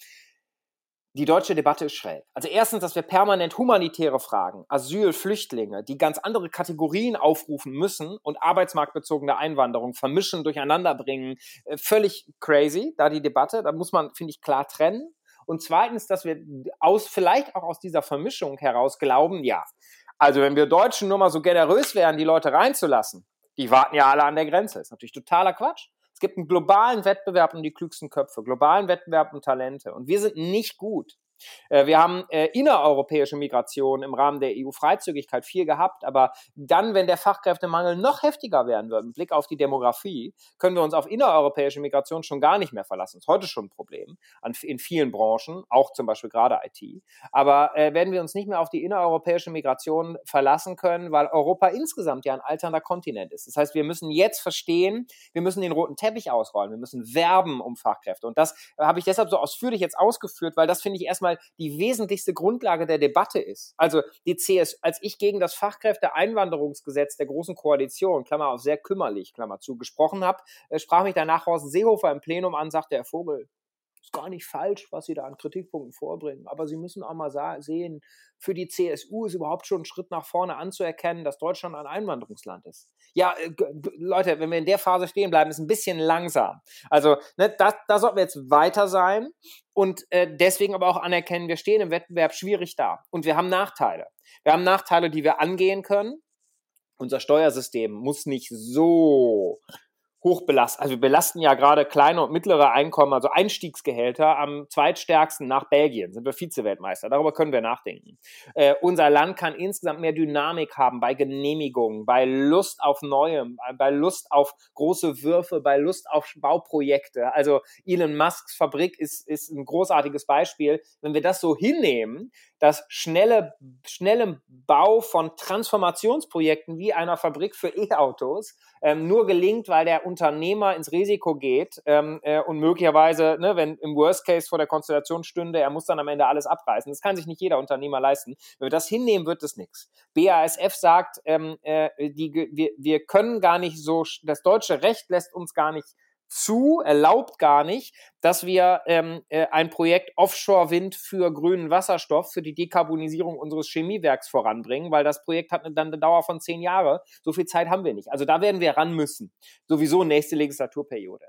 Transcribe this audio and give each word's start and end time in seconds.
die 1.18 1.26
deutsche 1.26 1.56
Debatte 1.56 1.86
ist 1.86 1.96
schräg. 1.96 2.24
Also 2.36 2.48
erstens, 2.48 2.82
dass 2.82 2.96
wir 2.96 3.02
permanent 3.02 3.58
humanitäre 3.58 4.20
Fragen, 4.20 4.66
Asyl, 4.70 5.14
Flüchtlinge, 5.14 5.84
die 5.84 5.98
ganz 5.98 6.20
andere 6.20 6.50
Kategorien 6.50 7.16
aufrufen 7.16 7.72
müssen 7.72 8.18
und 8.22 8.42
arbeitsmarktbezogene 8.42 9.36
Einwanderung 9.36 9.96
vermischen, 9.96 10.44
durcheinander 10.44 10.94
bringen, 10.94 11.38
äh, 11.66 11.78
völlig 11.78 12.28
crazy, 12.40 12.94
da 12.98 13.10
die 13.10 13.22
Debatte, 13.22 13.64
da 13.64 13.72
muss 13.72 13.92
man, 13.92 14.14
finde 14.14 14.32
ich, 14.32 14.42
klar 14.42 14.68
trennen. 14.68 15.14
Und 15.48 15.64
zweitens, 15.64 16.06
dass 16.06 16.24
wir 16.24 16.38
aus, 16.80 17.08
vielleicht 17.08 17.56
auch 17.56 17.64
aus 17.64 17.80
dieser 17.80 18.04
Vermischung 18.04 18.58
heraus 18.58 19.00
glauben, 19.00 19.44
ja, 19.44 19.64
also 20.20 20.42
wenn 20.42 20.56
wir 20.56 20.68
Deutschen 20.68 21.08
nur 21.08 21.18
mal 21.18 21.30
so 21.30 21.42
generös 21.42 21.96
wären, 21.96 22.18
die 22.18 22.26
Leute 22.26 22.52
reinzulassen, 22.52 23.26
die 23.58 23.72
warten 23.72 23.96
ja 23.96 24.12
alle 24.12 24.24
an 24.24 24.36
der 24.36 24.46
Grenze. 24.46 24.80
Ist 24.80 24.92
natürlich 24.92 25.14
totaler 25.14 25.54
Quatsch. 25.54 25.88
Es 26.18 26.20
gibt 26.20 26.36
einen 26.36 26.48
globalen 26.48 27.06
Wettbewerb 27.06 27.54
um 27.54 27.62
die 27.62 27.72
klügsten 27.72 28.10
Köpfe, 28.10 28.42
globalen 28.42 28.88
Wettbewerb 28.88 29.36
um 29.36 29.42
Talente. 29.42 29.94
Und 29.94 30.08
wir 30.08 30.20
sind 30.20 30.36
nicht 30.36 30.80
gut 30.80 31.16
wir 31.86 31.98
haben 32.00 32.24
äh, 32.30 32.48
innereuropäische 32.54 33.36
Migration 33.36 34.04
im 34.04 34.14
Rahmen 34.14 34.40
der 34.40 34.54
EU-Freizügigkeit 34.56 35.46
viel 35.46 35.66
gehabt, 35.66 36.04
aber 36.04 36.32
dann, 36.56 36.94
wenn 36.94 37.08
der 37.08 37.18
Fachkräftemangel 37.18 37.96
noch 37.96 38.24
heftiger 38.24 38.68
werden 38.68 38.90
wird, 38.90 39.06
mit 39.06 39.16
Blick 39.16 39.32
auf 39.32 39.48
die 39.48 39.58
Demografie, 39.58 40.34
können 40.58 40.76
wir 40.76 40.84
uns 40.84 40.94
auf 40.94 41.10
innereuropäische 41.10 41.80
Migration 41.80 42.24
schon 42.24 42.42
gar 42.42 42.58
nicht 42.58 42.74
mehr 42.74 42.84
verlassen. 42.84 43.18
Das 43.18 43.24
ist 43.24 43.28
heute 43.28 43.48
schon 43.48 43.66
ein 43.66 43.70
Problem 43.70 44.18
an, 44.42 44.54
in 44.62 44.80
vielen 44.80 45.12
Branchen, 45.12 45.64
auch 45.70 45.94
zum 45.94 46.06
Beispiel 46.06 46.30
gerade 46.30 46.60
IT. 46.64 47.02
Aber 47.32 47.72
äh, 47.76 47.94
werden 47.94 48.14
wir 48.14 48.22
uns 48.22 48.34
nicht 48.34 48.48
mehr 48.48 48.60
auf 48.60 48.70
die 48.70 48.84
innereuropäische 48.84 49.52
Migration 49.52 50.18
verlassen 50.26 50.76
können, 50.76 51.12
weil 51.12 51.28
Europa 51.28 51.68
insgesamt 51.68 52.26
ja 52.26 52.34
ein 52.34 52.42
alternder 52.42 52.82
Kontinent 52.82 53.34
ist. 53.34 53.48
Das 53.48 53.56
heißt, 53.56 53.76
wir 53.76 53.84
müssen 53.84 54.12
jetzt 54.12 54.40
verstehen, 54.40 55.08
wir 55.34 55.42
müssen 55.42 55.62
den 55.62 55.72
roten 55.72 55.96
Teppich 55.96 56.32
ausrollen, 56.32 56.72
wir 56.72 56.78
müssen 56.78 57.14
werben 57.14 57.62
um 57.62 57.76
Fachkräfte. 57.76 58.28
Und 58.28 58.38
das 58.38 58.56
habe 58.80 59.00
ich 59.00 59.06
deshalb 59.06 59.30
so 59.30 59.38
ausführlich 59.38 59.82
jetzt 59.82 59.98
ausgeführt, 59.98 60.56
weil 60.56 60.68
das 60.68 60.82
finde 60.82 60.98
ich 60.98 61.06
erstmal 61.06 61.27
erstmal 61.28 61.40
die 61.58 61.78
wesentlichste 61.78 62.34
Grundlage 62.34 62.86
der 62.86 62.98
Debatte 62.98 63.40
ist. 63.40 63.74
Also 63.78 64.02
die 64.26 64.36
CS, 64.36 64.80
als 64.82 65.00
ich 65.02 65.18
gegen 65.18 65.40
das 65.40 65.54
Fachkräfteeinwanderungsgesetz 65.54 67.18
der 67.18 67.28
Großen 67.28 67.56
Koalition, 67.56 68.24
Klammer 68.24 68.50
auf 68.50 68.62
sehr 68.62 68.78
kümmerlich, 68.78 69.34
Klammer 69.34 69.60
zu, 69.60 69.78
gesprochen 69.78 70.24
habe, 70.24 70.42
äh, 70.70 70.80
sprach 70.80 71.04
mich 71.04 71.14
danach 71.14 71.46
Horst 71.46 71.72
Seehofer 71.72 72.12
im 72.12 72.22
Plenum 72.22 72.56
an, 72.56 72.72
sagte 72.72 72.96
Herr 72.96 73.06
Vogel, 73.06 73.48
ist 74.08 74.14
gar 74.14 74.30
nicht 74.30 74.46
falsch, 74.46 74.88
was 74.92 75.06
Sie 75.06 75.14
da 75.14 75.24
an 75.24 75.38
Kritikpunkten 75.38 75.92
vorbringen. 75.92 76.48
Aber 76.48 76.68
Sie 76.68 76.78
müssen 76.78 77.04
auch 77.04 77.14
mal 77.14 77.32
sehen, 77.62 78.02
für 78.40 78.54
die 78.54 78.68
CSU 78.68 79.26
ist 79.26 79.34
überhaupt 79.34 79.66
schon 79.66 79.82
ein 79.82 79.86
Schritt 79.86 80.12
nach 80.12 80.26
vorne 80.26 80.58
anzuerkennen, 80.58 81.24
dass 81.24 81.38
Deutschland 81.38 81.76
ein 81.76 81.88
Einwanderungsland 81.88 82.66
ist. 82.66 82.88
Ja, 83.14 83.34
äh, 83.34 83.52
Leute, 83.98 84.40
wenn 84.40 84.52
wir 84.52 84.60
in 84.60 84.66
der 84.66 84.78
Phase 84.78 85.08
stehen 85.08 85.30
bleiben, 85.30 85.50
ist 85.50 85.60
ein 85.60 85.68
bisschen 85.68 86.00
langsam. 86.00 86.62
Also 86.90 87.18
ne, 87.38 87.54
da, 87.58 87.74
da 87.88 88.00
sollten 88.00 88.18
wir 88.18 88.24
jetzt 88.24 88.50
weiter 88.50 88.88
sein 88.88 89.30
und 89.74 90.04
äh, 90.12 90.28
deswegen 90.30 90.76
aber 90.76 90.88
auch 90.88 90.98
anerkennen, 90.98 91.48
wir 91.48 91.58
stehen 91.58 91.82
im 91.82 91.92
Wettbewerb 91.92 92.34
schwierig 92.34 92.76
da 92.76 93.00
und 93.10 93.26
wir 93.26 93.36
haben 93.36 93.50
Nachteile. 93.50 94.06
Wir 94.44 94.54
haben 94.54 94.64
Nachteile, 94.64 95.10
die 95.10 95.24
wir 95.24 95.42
angehen 95.42 95.82
können. 95.82 96.22
Unser 96.98 97.20
Steuersystem 97.20 97.92
muss 97.92 98.26
nicht 98.26 98.50
so 98.50 99.60
hoch 100.24 100.46
belastet. 100.46 100.82
Also 100.82 100.96
wir 100.96 101.02
belasten 101.02 101.40
ja 101.40 101.54
gerade 101.54 101.86
kleine 101.86 102.24
und 102.24 102.32
mittlere 102.32 102.72
Einkommen, 102.72 103.14
also 103.14 103.30
Einstiegsgehälter 103.30 104.38
am 104.38 104.66
zweitstärksten 104.70 105.48
nach 105.48 105.70
Belgien, 105.70 106.14
sind 106.14 106.26
wir 106.26 106.34
Vize-Weltmeister. 106.34 107.10
Darüber 107.10 107.34
können 107.34 107.52
wir 107.52 107.62
nachdenken. 107.62 108.18
Äh, 108.56 108.76
unser 108.82 109.10
Land 109.10 109.38
kann 109.38 109.54
insgesamt 109.54 110.00
mehr 110.00 110.14
Dynamik 110.14 110.76
haben 110.78 111.00
bei 111.00 111.14
Genehmigungen, 111.14 112.06
bei 112.06 112.26
Lust 112.26 112.82
auf 112.82 113.02
Neuem, 113.02 113.58
bei 113.78 113.92
Lust 113.92 114.32
auf 114.32 114.54
große 114.74 115.22
Würfe, 115.22 115.62
bei 115.62 115.78
Lust 115.78 116.10
auf 116.10 116.34
Bauprojekte. 116.38 117.34
Also 117.34 117.62
Elon 117.86 118.18
Musks 118.18 118.56
Fabrik 118.56 119.00
ist, 119.00 119.28
ist 119.28 119.52
ein 119.52 119.66
großartiges 119.66 120.26
Beispiel. 120.26 120.82
Wenn 121.02 121.14
wir 121.14 121.22
das 121.22 121.40
so 121.42 121.56
hinnehmen, 121.56 122.32
dass 122.60 122.84
schnelle, 122.88 123.54
schnelle 123.86 124.42
Bau 124.48 125.02
von 125.02 125.36
Transformationsprojekten 125.36 126.78
wie 126.80 126.94
einer 126.94 127.18
Fabrik 127.18 127.56
für 127.56 127.70
E-Autos 127.70 128.58
ähm, 128.82 129.08
nur 129.08 129.28
gelingt, 129.28 129.68
weil 129.68 129.86
der 129.86 130.06
Unternehmer 130.18 130.76
ins 130.76 130.92
Risiko 130.92 131.36
geht 131.36 131.80
ähm, 131.86 132.20
äh, 132.24 132.42
und 132.42 132.58
möglicherweise, 132.58 133.38
ne, 133.40 133.56
wenn 133.56 133.78
im 133.78 133.96
Worst 133.96 134.26
Case 134.26 134.48
vor 134.48 134.58
der 134.58 134.66
Konstellation 134.66 135.24
stünde, 135.24 135.60
er 135.60 135.70
muss 135.70 135.86
dann 135.86 136.00
am 136.00 136.08
Ende 136.08 136.26
alles 136.26 136.48
abreißen. 136.48 136.92
Das 136.92 137.02
kann 137.02 137.16
sich 137.16 137.28
nicht 137.28 137.40
jeder 137.40 137.60
Unternehmer 137.60 138.00
leisten. 138.00 138.36
Wenn 138.58 138.66
wir 138.66 138.72
das 138.72 138.88
hinnehmen, 138.88 139.28
wird 139.28 139.44
es 139.44 139.58
nichts. 139.58 139.92
BASF 140.16 140.74
sagt, 140.74 141.22
ähm, 141.26 141.58
äh, 141.62 141.90
die, 142.00 142.50
wir, 142.52 142.72
wir 142.80 143.06
können 143.06 143.42
gar 143.42 143.60
nicht 143.60 143.78
so, 143.78 144.04
das 144.24 144.42
deutsche 144.42 144.82
Recht 144.82 145.08
lässt 145.10 145.36
uns 145.36 145.54
gar 145.54 145.72
nicht 145.72 145.88
zu, 146.28 146.82
erlaubt 146.84 147.40
gar 147.40 147.64
nicht, 147.64 147.96
dass 148.22 148.46
wir 148.46 148.82
ähm, 148.86 149.22
äh, 149.30 149.48
ein 149.52 149.70
Projekt 149.70 150.12
Offshore-Wind 150.16 150.96
für 150.96 151.34
grünen 151.34 151.70
Wasserstoff 151.70 152.32
für 152.32 152.42
die 152.42 152.54
Dekarbonisierung 152.54 153.38
unseres 153.38 153.70
Chemiewerks 153.70 154.30
voranbringen, 154.30 154.92
weil 154.92 155.04
das 155.04 155.24
Projekt 155.24 155.52
hat 155.52 155.66
dann 155.66 155.88
eine 155.88 155.98
Dauer 155.98 156.24
von 156.24 156.40
zehn 156.40 156.62
Jahre. 156.62 157.02
So 157.24 157.34
viel 157.34 157.46
Zeit 157.46 157.70
haben 157.70 157.84
wir 157.84 157.94
nicht. 157.94 158.12
Also 158.12 158.26
da 158.26 158.42
werden 158.42 158.62
wir 158.62 158.78
ran 158.78 158.94
müssen. 158.94 159.34
Sowieso 159.68 160.04
nächste 160.04 160.36
Legislaturperiode. 160.36 161.26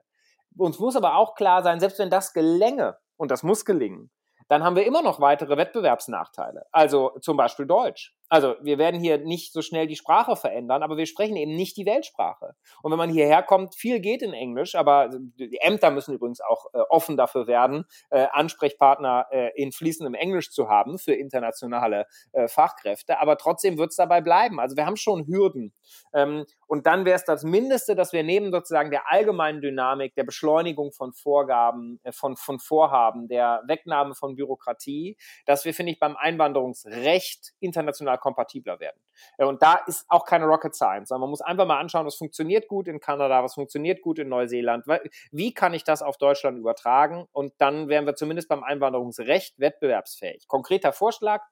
Uns 0.57 0.79
muss 0.79 0.97
aber 0.97 1.17
auch 1.17 1.35
klar 1.35 1.63
sein, 1.63 1.81
selbst 1.81 1.99
wenn 1.99 2.11
das 2.11 2.33
gelänge, 2.33 2.97
und 3.17 3.31
das 3.31 3.43
muss 3.43 3.65
gelingen, 3.65 4.11
dann 4.49 4.65
haben 4.65 4.77
wir 4.77 4.87
immer 4.87 5.03
noch 5.03 5.21
weitere 5.21 5.57
Wettbewerbsnachteile. 5.57 6.65
Also 6.73 7.13
zum 7.21 7.37
Beispiel 7.37 7.67
Deutsch. 7.67 8.15
Also 8.29 8.57
wir 8.61 8.79
werden 8.79 9.01
hier 9.01 9.19
nicht 9.19 9.53
so 9.53 9.63
schnell 9.63 9.87
die 9.87 9.97
Sprache 9.97 10.37
verändern, 10.37 10.83
aber 10.83 10.97
wir 10.97 11.07
sprechen 11.07 11.37
eben 11.37 11.55
nicht 11.55 11.77
die 11.77 11.87
Weltsprache. 11.87 12.55
Und 12.83 12.91
wenn 12.91 12.99
man 12.99 13.11
hierher 13.11 13.43
kommt, 13.43 13.75
viel 13.75 14.01
geht 14.01 14.23
in 14.23 14.35
Englisch, 14.35 14.75
aber 14.75 15.11
die 15.39 15.59
Ämter 15.61 15.91
müssen 15.91 16.15
übrigens 16.15 16.41
auch 16.41 16.67
äh, 16.75 16.81
offen 16.91 17.17
dafür 17.17 17.47
werden, 17.47 17.85
äh, 18.11 18.27
Ansprechpartner 18.31 19.27
äh, 19.31 19.51
in 19.57 19.73
fließendem 19.73 20.15
Englisch 20.15 20.51
zu 20.51 20.69
haben 20.69 20.99
für 20.99 21.15
internationale 21.15 22.07
äh, 22.33 22.49
Fachkräfte. 22.49 23.19
Aber 23.19 23.39
trotzdem 23.39 23.79
wird 23.79 23.91
es 23.91 23.97
dabei 23.97 24.21
bleiben. 24.21 24.61
Also 24.61 24.77
wir 24.77 24.85
haben 24.85 24.97
schon 24.97 25.27
Hürden. 25.27 25.73
Ähm, 26.13 26.45
und 26.67 26.87
dann 26.87 27.07
wäre 27.07 27.17
es 27.17 27.25
das 27.25 27.45
Mindeste, 27.45 27.95
dass 27.95 28.13
wir 28.13 28.23
neben 28.23 28.53
sozusagen 28.53 28.91
der 28.91 29.11
allgemeinen 29.11 29.63
Dynamik, 29.63 30.15
der 30.15 30.25
Beschleunigung 30.25 30.93
von 30.93 31.15
Vorgaben, 31.15 31.99
äh, 32.03 32.13
von, 32.13 32.37
von 32.37 32.59
Vorhaben, 32.59 33.29
der 33.29 33.63
Wegnahme 33.67 34.15
von 34.15 34.37
Bürokratie, 34.37 35.17
dass 35.47 35.65
wir, 35.65 35.73
finde 35.73 35.93
ich, 35.93 35.99
beim 35.99 36.17
Einwanderungsrecht 36.17 37.55
international 37.61 38.18
kompatibler 38.19 38.81
werden. 38.81 39.01
Und 39.39 39.63
da 39.63 39.75
ist 39.87 40.05
auch 40.09 40.25
keine 40.25 40.47
Rocket 40.47 40.75
Science, 40.75 41.09
sondern 41.09 41.23
man 41.23 41.31
muss 41.31 41.41
einfach 41.41 41.67
mal 41.67 41.79
anschauen, 41.79 42.07
was 42.07 42.17
funktioniert 42.17 42.69
gut 42.69 42.89
in 42.89 43.01
Kanada, 43.01 43.43
was 43.43 43.55
funktioniert 43.55 44.03
gut 44.03 44.19
in 44.19 44.29
Neuseeland, 44.29 44.87
wie 45.31 45.55
kann 45.55 45.75
ich 45.75 45.85
das 45.85 46.03
auf 46.03 46.19
Deutschland 46.19 46.59
übertragen 46.59 47.27
und 47.33 47.53
dann 47.59 47.89
wären 47.89 48.07
wir 48.07 48.15
zumindest 48.15 48.49
beim 48.49 48.63
Einwanderungsrecht 48.63 49.59
wettbewerbsfähig. 49.59 50.47
Konkreter 50.49 50.93
Vorschlag, 50.93 51.43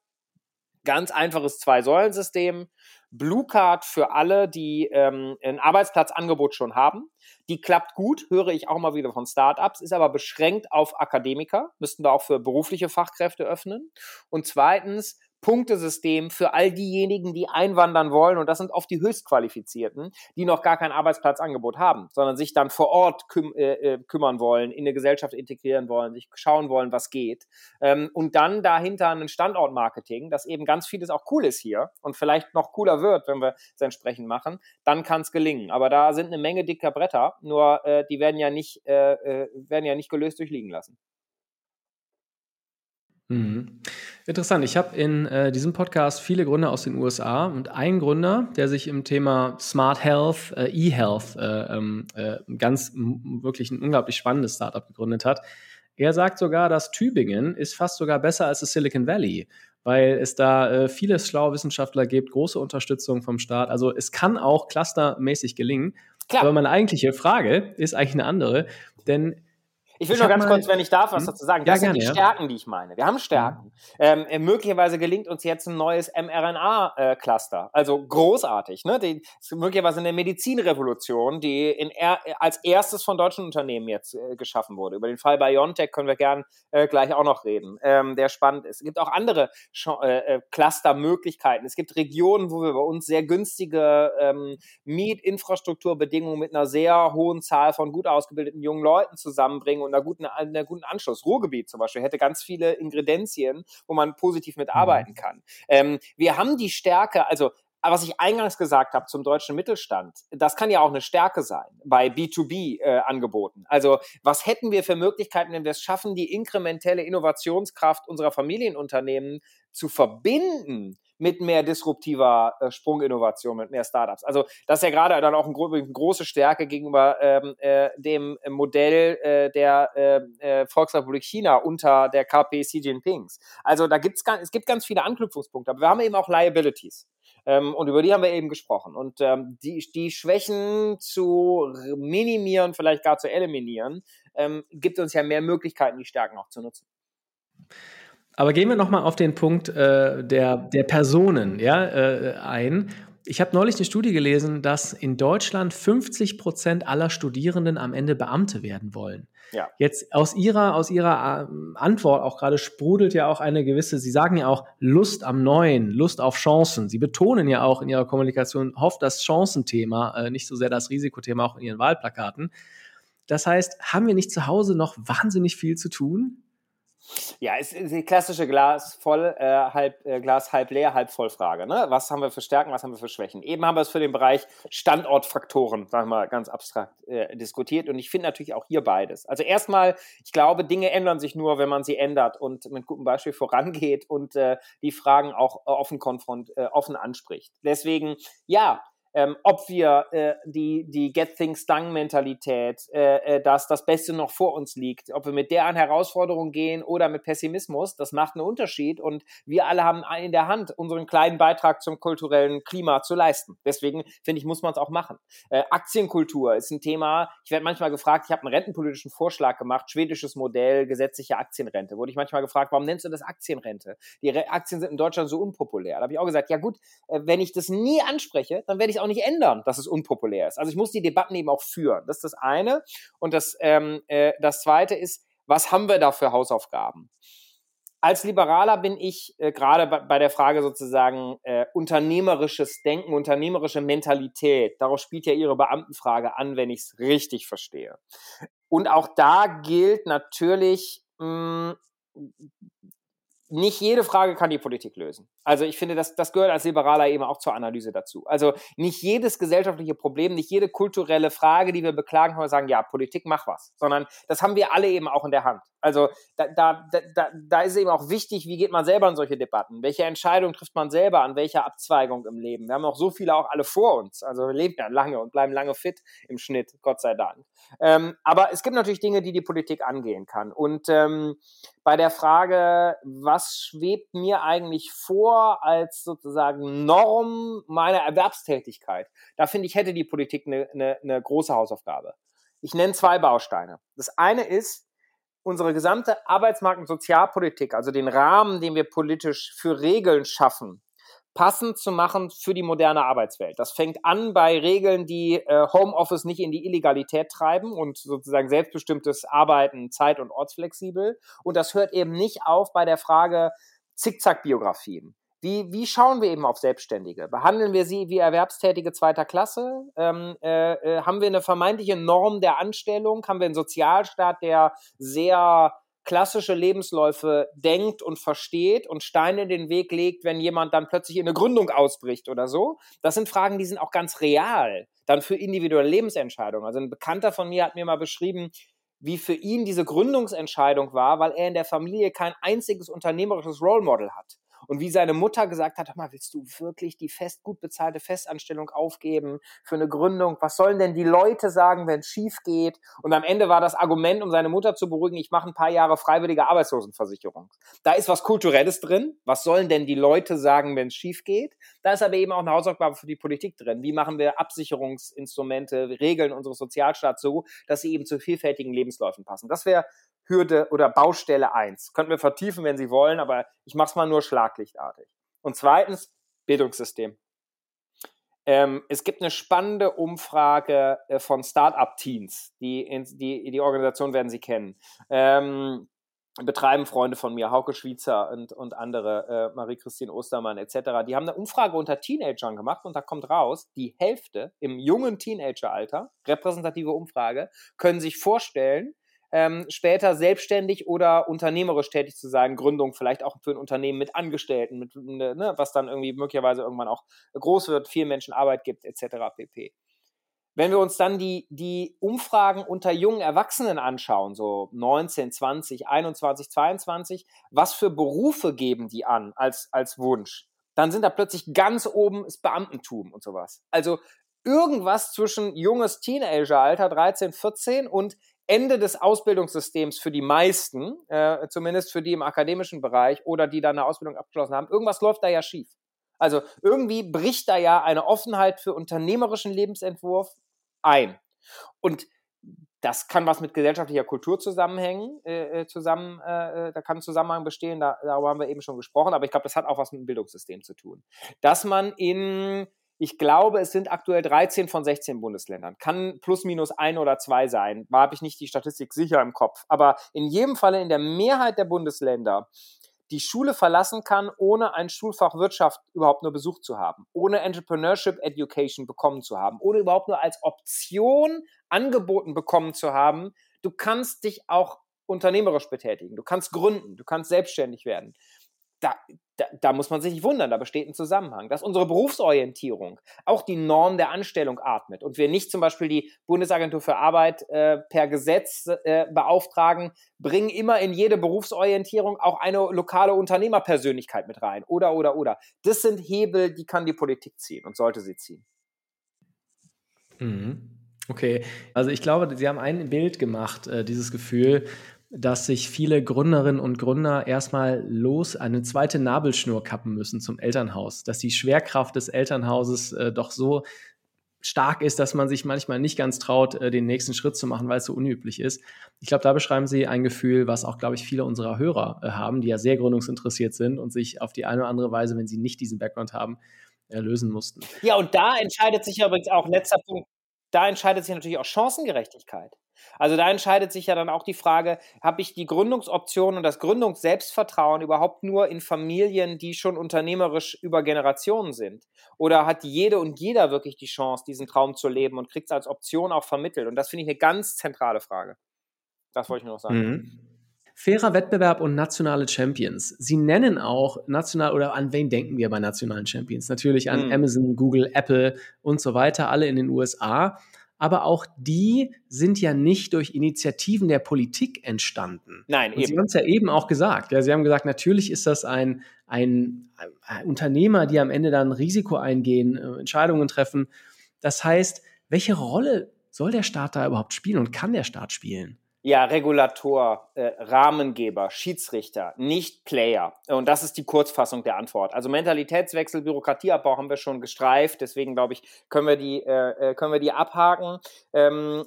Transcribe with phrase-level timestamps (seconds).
[0.87, 2.69] ganz einfaches Zwei-Säulen-System.
[3.11, 7.11] Blue Card für alle, die ähm, ein Arbeitsplatzangebot schon haben.
[7.49, 11.71] Die klappt gut, höre ich auch mal wieder von Startups, ist aber beschränkt auf Akademiker,
[11.79, 13.93] müssten wir auch für berufliche Fachkräfte öffnen.
[14.29, 18.39] Und zweitens, Punktesystem für all diejenigen, die einwandern wollen.
[18.39, 22.71] Und das sind oft die Höchstqualifizierten, die noch gar kein Arbeitsplatzangebot haben, sondern sich dann
[22.71, 26.93] vor Ort küm äh, äh, kümmern wollen, in eine Gesellschaft integrieren wollen, sich schauen wollen,
[26.93, 27.45] was geht.
[27.81, 32.17] Ähm, und dann dahinter ein Standortmarketing, das eben ganz vieles auch cool ist hier und
[32.17, 35.71] vielleicht noch cooler wird, wenn wir es entsprechend machen, dann kann es gelingen.
[35.71, 39.49] Aber da sind eine Menge dicker Bretter, nur äh, die werden ja nicht, äh, äh
[39.69, 40.99] werden ja nicht gelöst durchliegen lassen.
[43.29, 43.81] Mhm.
[44.27, 44.65] Interessant.
[44.65, 48.69] Ich habe in äh, diesem Podcast viele Gründer aus den USA und ein Gründer, der
[48.69, 54.57] sich im Thema Smart Health, äh, E-Health, äh, ähm, äh ganz wirklich ein unglaublich spannendes
[54.57, 55.41] Startup gegründet hat.
[55.97, 59.49] Er sagt sogar, dass Tübingen ist fast sogar besser als das Silicon Valley,
[59.83, 63.71] weil es da äh, viele schlaue Wissenschaftler gibt, große Unterstützung vom Staat.
[63.71, 65.95] Also es kann auch clustermäßig gelingen.
[66.29, 66.43] Klar.
[66.43, 68.67] Aber meine eigentliche Frage ist eigentlich eine andere,
[69.07, 69.37] denn
[69.99, 71.27] ich will ich nur ganz mal, kurz, wenn ich darf, was hm?
[71.27, 71.65] dazu sagen.
[71.65, 72.97] Das ja, sind gerne, die Stärken, die ich meine.
[72.97, 73.73] Wir haben Stärken.
[73.99, 77.71] Ähm, äh, möglicherweise gelingt uns jetzt ein neues mRNA-Cluster.
[77.73, 78.85] also großartig.
[78.85, 78.99] Ne?
[78.99, 81.91] Die, möglicherweise eine Medizinrevolution, die in
[82.39, 84.97] als erstes von deutschen Unternehmen jetzt äh, geschaffen wurde.
[84.97, 88.67] Über den Fall BioNTech können wir gern äh, gleich auch noch reden, ähm, der spannend
[88.67, 88.77] ist.
[88.77, 89.51] Es gibt auch andere
[90.03, 91.67] äh, äh, Cluster-Möglichkeiten.
[91.67, 97.43] Es gibt Regionen, wo wir bei uns sehr günstige ähm, Miet-Infrastrukturbedingungen mit einer sehr hohen
[97.43, 101.25] Zahl von gut ausgebildeten jungen Leuten zusammenbringen und einer guten, einer guten Anschluss.
[101.25, 105.15] Ruhrgebiet zum Beispiel hätte ganz viele Ingredienzien, wo man positiv mitarbeiten mhm.
[105.15, 105.43] kann.
[105.69, 110.57] Ähm, wir haben die Stärke, also was ich eingangs gesagt habe zum deutschen Mittelstand, das
[110.57, 113.63] kann ja auch eine Stärke sein bei B2B-Angeboten.
[113.63, 118.33] Äh, also was hätten wir für Möglichkeiten, wenn wir es schaffen, die inkrementelle Innovationskraft unserer
[118.33, 119.41] Familienunternehmen
[119.77, 124.25] zu verbinden mit mehr disruptiver äh, Sprunginnovation, mit mehr Startups.
[124.25, 128.39] Also das ist ja gerade dann auch eine, eine große Stärke gegenüber ähm, äh, dem
[128.49, 133.39] Modell äh, der ähm, äh, Volksrepublik China unter der KP Xi Jinpings.
[133.65, 137.07] Also da gibt's es gibt ganz viele Anknüpfungspunkte, aber wir haben eben auch Liabilities.
[137.47, 138.97] Ähm, und über die haben wir eben gesprochen.
[138.97, 144.03] Und ähm, die, die Schwächen zu minimieren, vielleicht gar zu eliminieren,
[144.35, 146.87] ähm, gibt uns ja mehr Möglichkeiten, die Stärken auch zu nutzen.
[148.37, 152.91] Aber gehen wir nochmal auf den Punkt äh, der, der Personen ja, äh, ein.
[153.25, 158.15] Ich habe neulich eine Studie gelesen, dass in Deutschland 50 Prozent aller Studierenden am Ende
[158.15, 159.27] Beamte werden wollen.
[159.53, 159.69] Ja.
[159.79, 164.11] Jetzt aus Ihrer, aus Ihrer äh, Antwort auch gerade sprudelt ja auch eine gewisse, Sie
[164.11, 166.89] sagen ja auch Lust am Neuen, Lust auf Chancen.
[166.89, 170.91] Sie betonen ja auch in Ihrer Kommunikation oft das Chancenthema, äh, nicht so sehr das
[170.91, 172.51] Risikothema auch in Ihren Wahlplakaten.
[173.27, 176.43] Das heißt, haben wir nicht zu Hause noch wahnsinnig viel zu tun?
[177.39, 181.31] Ja, es ist die klassische Glas voll, äh, halb, äh, Glas halb leer, halb voll
[181.31, 181.67] Frage.
[181.67, 181.87] Ne?
[181.89, 183.43] Was haben wir für Stärken, was haben wir für Schwächen?
[183.43, 187.89] Eben haben wir es für den Bereich Standortfaktoren, sagen wir mal ganz abstrakt, äh, diskutiert.
[187.89, 189.27] Und ich finde natürlich auch hier beides.
[189.27, 193.05] Also erstmal, ich glaube, Dinge ändern sich nur, wenn man sie ändert und mit gutem
[193.05, 197.53] Beispiel vorangeht und äh, die Fragen auch offen konfront, äh, offen anspricht.
[197.63, 198.17] Deswegen,
[198.47, 198.83] ja,
[199.17, 204.13] ähm, ob wir äh, die, die Get Things Done Mentalität, äh, äh, dass das Beste
[204.13, 208.13] noch vor uns liegt, ob wir mit der an Herausforderungen gehen oder mit Pessimismus, das
[208.13, 212.63] macht einen Unterschied und wir alle haben in der Hand, unseren kleinen Beitrag zum kulturellen
[212.63, 213.57] Klima zu leisten.
[213.65, 215.17] Deswegen finde ich, muss man es auch machen.
[215.49, 219.91] Äh, Aktienkultur ist ein Thema, ich werde manchmal gefragt, ich habe einen rentenpolitischen Vorschlag gemacht,
[219.91, 221.97] schwedisches Modell, gesetzliche Aktienrente.
[221.97, 223.97] Wurde ich manchmal gefragt, warum nennst du das Aktienrente?
[224.21, 225.97] Die Re Aktien sind in Deutschland so unpopulär.
[225.97, 226.77] Da habe ich auch gesagt, ja gut,
[227.09, 229.87] äh, wenn ich das nie anspreche, dann werde ich auch auch nicht ändern, dass es
[229.87, 230.59] unpopulär ist.
[230.59, 232.05] Also ich muss die Debatten eben auch führen.
[232.07, 232.83] Das ist das eine.
[233.19, 237.11] Und das, ähm, äh, das zweite ist, was haben wir da für Hausaufgaben?
[238.01, 244.77] Als Liberaler bin ich äh, gerade bei, der Frage sozusagen äh, unternehmerisches Denken, unternehmerische Mentalität.
[244.81, 247.99] Darauf spielt ja Ihre Beamtenfrage an, wenn ich es richtig verstehe.
[248.69, 251.77] Und auch da gilt natürlich, mh,
[252.15, 252.35] hm,
[253.49, 255.29] nicht jede Frage kann die Politik lösen.
[255.47, 258.25] Also ich finde, das, das gehört als Liberaler eben auch zur Analyse dazu.
[258.27, 262.67] Also nicht jedes gesellschaftliche Problem, nicht jede kulturelle Frage, die wir beklagen, können wir sagen,
[262.67, 263.73] ja, Politik, mach was.
[263.77, 265.63] Sondern das haben wir alle eben auch in der Hand.
[265.81, 269.37] Also da, da, da, da ist eben auch wichtig, wie geht man selber in solche
[269.37, 269.85] Debatten?
[269.85, 272.67] Welche Entscheidung trifft man selber an welcher Abzweigung im Leben?
[272.67, 274.25] Wir haben auch so viele auch alle vor uns.
[274.25, 277.45] Also wir leben ja lange und bleiben lange fit im Schnitt, Gott sei Dank.
[277.81, 280.51] Ähm, aber es gibt natürlich Dinge, die die Politik angehen kann.
[280.51, 281.37] Und ähm,
[281.85, 289.09] bei der Frage, was schwebt mir eigentlich vor, vor als sozusagen Norm meiner Erwerbstätigkeit.
[289.37, 292.15] Da finde ich, hätte die Politik eine, eine, eine große Hausaufgabe.
[292.63, 293.79] Ich nenne zwei Bausteine.
[293.97, 294.87] Das eine ist,
[295.43, 300.83] unsere gesamte Arbeitsmarkt- und Sozialpolitik, also den Rahmen, den wir politisch für Regeln schaffen,
[301.35, 303.59] passend zu machen für die moderne Arbeitswelt.
[303.59, 308.49] Das fängt an bei Regeln, die äh, Homeoffice nicht in die Illegalität treiben und sozusagen
[308.49, 311.21] selbstbestimmtes Arbeiten zeit- und ortsflexibel.
[311.45, 313.51] Und das hört eben nicht auf bei der Frage
[313.97, 315.15] Zickzack-Biografien.
[315.41, 317.29] Wie, wie schauen wir eben auf Selbstständige?
[317.29, 319.83] Behandeln wir sie wie Erwerbstätige zweiter Klasse?
[319.97, 323.25] Ähm, äh, äh, haben wir eine vermeintliche Norm der Anstellung?
[323.27, 325.73] Haben wir einen Sozialstaat, der sehr
[326.07, 331.19] klassische Lebensläufe denkt und versteht und Steine in den Weg legt, wenn jemand dann plötzlich
[331.19, 332.79] in eine Gründung ausbricht oder so.
[333.03, 336.65] Das sind Fragen, die sind auch ganz real, dann für individuelle Lebensentscheidungen.
[336.65, 338.51] Also ein Bekannter von mir hat mir mal beschrieben,
[339.01, 343.83] wie für ihn diese Gründungsentscheidung war, weil er in der Familie kein einziges unternehmerisches Role
[343.83, 344.37] Model hat.
[344.69, 348.71] Und wie seine Mutter gesagt hat, mal, willst du wirklich die fest gut bezahlte Festanstellung
[348.71, 350.37] aufgeben für eine Gründung?
[350.41, 352.79] Was sollen denn die Leute sagen, wenn es schief geht?
[353.03, 355.71] Und am Ende war das Argument, um seine Mutter zu beruhigen, ich mache ein paar
[355.71, 357.51] Jahre freiwillige Arbeitslosenversicherung.
[357.83, 359.19] Da ist was Kulturelles drin.
[359.25, 361.57] Was sollen denn die Leute sagen, wenn es schief geht?
[361.83, 363.83] Da ist aber eben auch eine Hausaufgabe für die Politik drin.
[363.83, 369.49] Wie machen wir Absicherungsinstrumente, Regeln unseres Sozialstaats so, dass sie eben zu vielfältigen Lebensläufen passen?
[369.49, 369.85] Das wäre
[370.27, 371.93] Hürde oder Baustelle eins.
[371.93, 375.09] Könnten wir vertiefen, wenn Sie wollen, aber ich mache es mal nur schlaglichtartig.
[375.43, 376.13] Und zweitens,
[376.47, 377.17] Bildungssystem.
[378.49, 382.55] Ähm, es gibt eine spannende Umfrage äh, von Startup-Teens.
[382.61, 384.79] Die, die, die Organisation werden Sie kennen.
[385.11, 385.89] Ähm,
[386.45, 390.75] betreiben Freunde von mir, Hauke Schweizer und, und andere, äh, Marie-Christine Ostermann etc.,
[391.07, 395.19] die haben eine Umfrage unter Teenagern gemacht und da kommt raus, die Hälfte im jungen
[395.19, 398.95] Teenageralter, repräsentative Umfrage, können sich vorstellen,
[399.37, 404.17] ähm, später selbstständig oder unternehmerisch tätig zu sein, Gründung vielleicht auch für ein Unternehmen mit
[404.17, 408.65] Angestellten, mit, ne, ne, was dann irgendwie möglicherweise irgendwann auch groß wird, vielen Menschen Arbeit
[408.65, 409.17] gibt, etc.
[409.37, 409.75] pp.
[410.55, 416.49] Wenn wir uns dann die, die Umfragen unter jungen Erwachsenen anschauen, so 19, 20, 21,
[416.49, 420.49] 22, was für Berufe geben die an als, als Wunsch?
[420.75, 423.63] Dann sind da plötzlich ganz oben das Beamtentum und sowas.
[423.71, 423.99] Also
[424.45, 431.93] irgendwas zwischen junges Teenageralter, 13, 14 und Ende des Ausbildungssystems für die meisten, äh, zumindest
[431.93, 435.29] für die im akademischen Bereich oder die dann eine Ausbildung abgeschlossen haben, irgendwas läuft da
[435.29, 435.69] ja schief.
[436.19, 440.35] Also irgendwie bricht da ja eine Offenheit für unternehmerischen Lebensentwurf
[440.83, 441.19] ein.
[441.81, 442.07] Und
[442.81, 447.03] das kann was mit gesellschaftlicher Kultur zusammenhängen, äh, äh zusammen, äh, äh, da kann ein
[447.03, 449.79] Zusammenhang bestehen, da, darüber haben wir eben schon gesprochen, aber ich glaube, das hat auch
[449.79, 451.03] was mit dem Bildungssystem zu tun.
[451.41, 452.67] Dass man in
[452.99, 455.77] ich glaube, es sind aktuell 13 von 16 Bundesländern.
[455.79, 457.87] Kann plus minus ein oder zwei sein.
[457.91, 459.65] Da habe ich nicht die Statistik sicher im Kopf.
[459.69, 462.49] Aber in jedem Falle in der Mehrheit der Bundesländer
[463.11, 468.19] die Schule verlassen kann, ohne ein Schulfach Wirtschaft überhaupt nur besucht zu haben, ohne Entrepreneurship
[468.21, 473.33] Education bekommen zu haben, ohne überhaupt nur als Option angeboten bekommen zu haben,
[473.63, 478.15] du kannst dich auch unternehmerisch betätigen, du kannst gründen, du kannst selbstständig werden
[478.81, 478.95] da,
[479.37, 481.49] da, da, muss man sich nicht wundern, da besteht ein Zusammenhang.
[481.49, 486.13] Dass unsere Berufsorientierung auch die Norm der Anstellung atmet und wir nicht zum Beispiel die
[486.27, 492.59] Bundesagentur für Arbeit äh, per Gesetz äh, beauftragen, bringen immer in jede Berufsorientierung auch eine
[492.59, 494.65] lokale Unternehmerpersönlichkeit mit rein.
[494.67, 495.39] Oder, oder, oder.
[495.63, 498.45] Das sind Hebel, die kann die Politik ziehen und sollte sie ziehen.
[500.19, 500.71] Mhm.
[501.09, 504.67] Okay, also ich glaube, Sie haben ein Bild gemacht, äh, dieses Gefühl,
[505.11, 511.05] dass sich viele Gründerinnen und Gründer erstmal los eine zweite Nabelschnur kappen müssen zum Elternhaus,
[511.05, 513.65] dass die Schwerkraft des Elternhauses äh, doch so
[514.41, 517.69] stark ist, dass man sich manchmal nicht ganz traut, äh, den nächsten Schritt zu machen,
[517.69, 518.61] weil es so unüblich ist.
[519.01, 522.09] Ich glaube, da beschreiben Sie ein Gefühl, was auch, glaube ich, viele unserer Hörer äh,
[522.11, 525.29] haben, die ja sehr gründungsinteressiert sind und sich auf die eine oder andere Weise, wenn
[525.29, 526.39] sie nicht diesen Background haben,
[526.89, 527.63] lösen mussten.
[527.83, 530.09] Ja, und da entscheidet sich übrigens auch, letzter Punkt,
[530.53, 532.57] da entscheidet sich natürlich auch Chancengerechtigkeit.
[532.99, 536.59] Also da entscheidet sich ja dann auch die Frage, habe ich die Gründungsoption und das
[536.59, 541.85] Gründungsselbstvertrauen überhaupt nur in Familien, die schon unternehmerisch über Generationen sind?
[542.19, 545.53] Oder hat jede und jeder wirklich die Chance, diesen Traum zu leben und kriegt es
[545.53, 546.67] als Option auch vermittelt?
[546.67, 548.37] Und das finde ich eine ganz zentrale Frage.
[549.13, 549.79] Das wollte ich nur noch sagen.
[549.79, 550.27] Mhm.
[550.79, 552.91] Fairer Wettbewerb und nationale Champions.
[552.99, 556.51] Sie nennen auch national oder an wen denken wir bei nationalen Champions?
[556.51, 557.13] Natürlich an mhm.
[557.13, 560.39] Amazon, Google, Apple und so weiter, alle in den USA
[560.79, 565.45] aber auch die sind ja nicht durch Initiativen der Politik entstanden.
[565.49, 565.87] Nein, und eben.
[565.87, 567.13] Sie haben es ja eben auch gesagt.
[567.13, 569.71] Ja, Sie haben gesagt, natürlich ist das ein, ein,
[570.03, 573.69] ein Unternehmer, die am Ende dann Risiko eingehen, äh, Entscheidungen treffen.
[574.21, 578.59] Das heißt, welche Rolle soll der Staat da überhaupt spielen und kann der Staat spielen?
[578.87, 583.17] Ja, Regulator, äh, Rahmengeber, Schiedsrichter, nicht Player.
[583.27, 584.95] Und das ist die Kurzfassung der Antwort.
[584.95, 587.81] Also Mentalitätswechsel, Bürokratieabbau haben wir schon gestreift.
[587.81, 590.79] Deswegen glaube ich, können wir die, äh, äh, können wir die abhaken.
[591.13, 591.65] Ähm,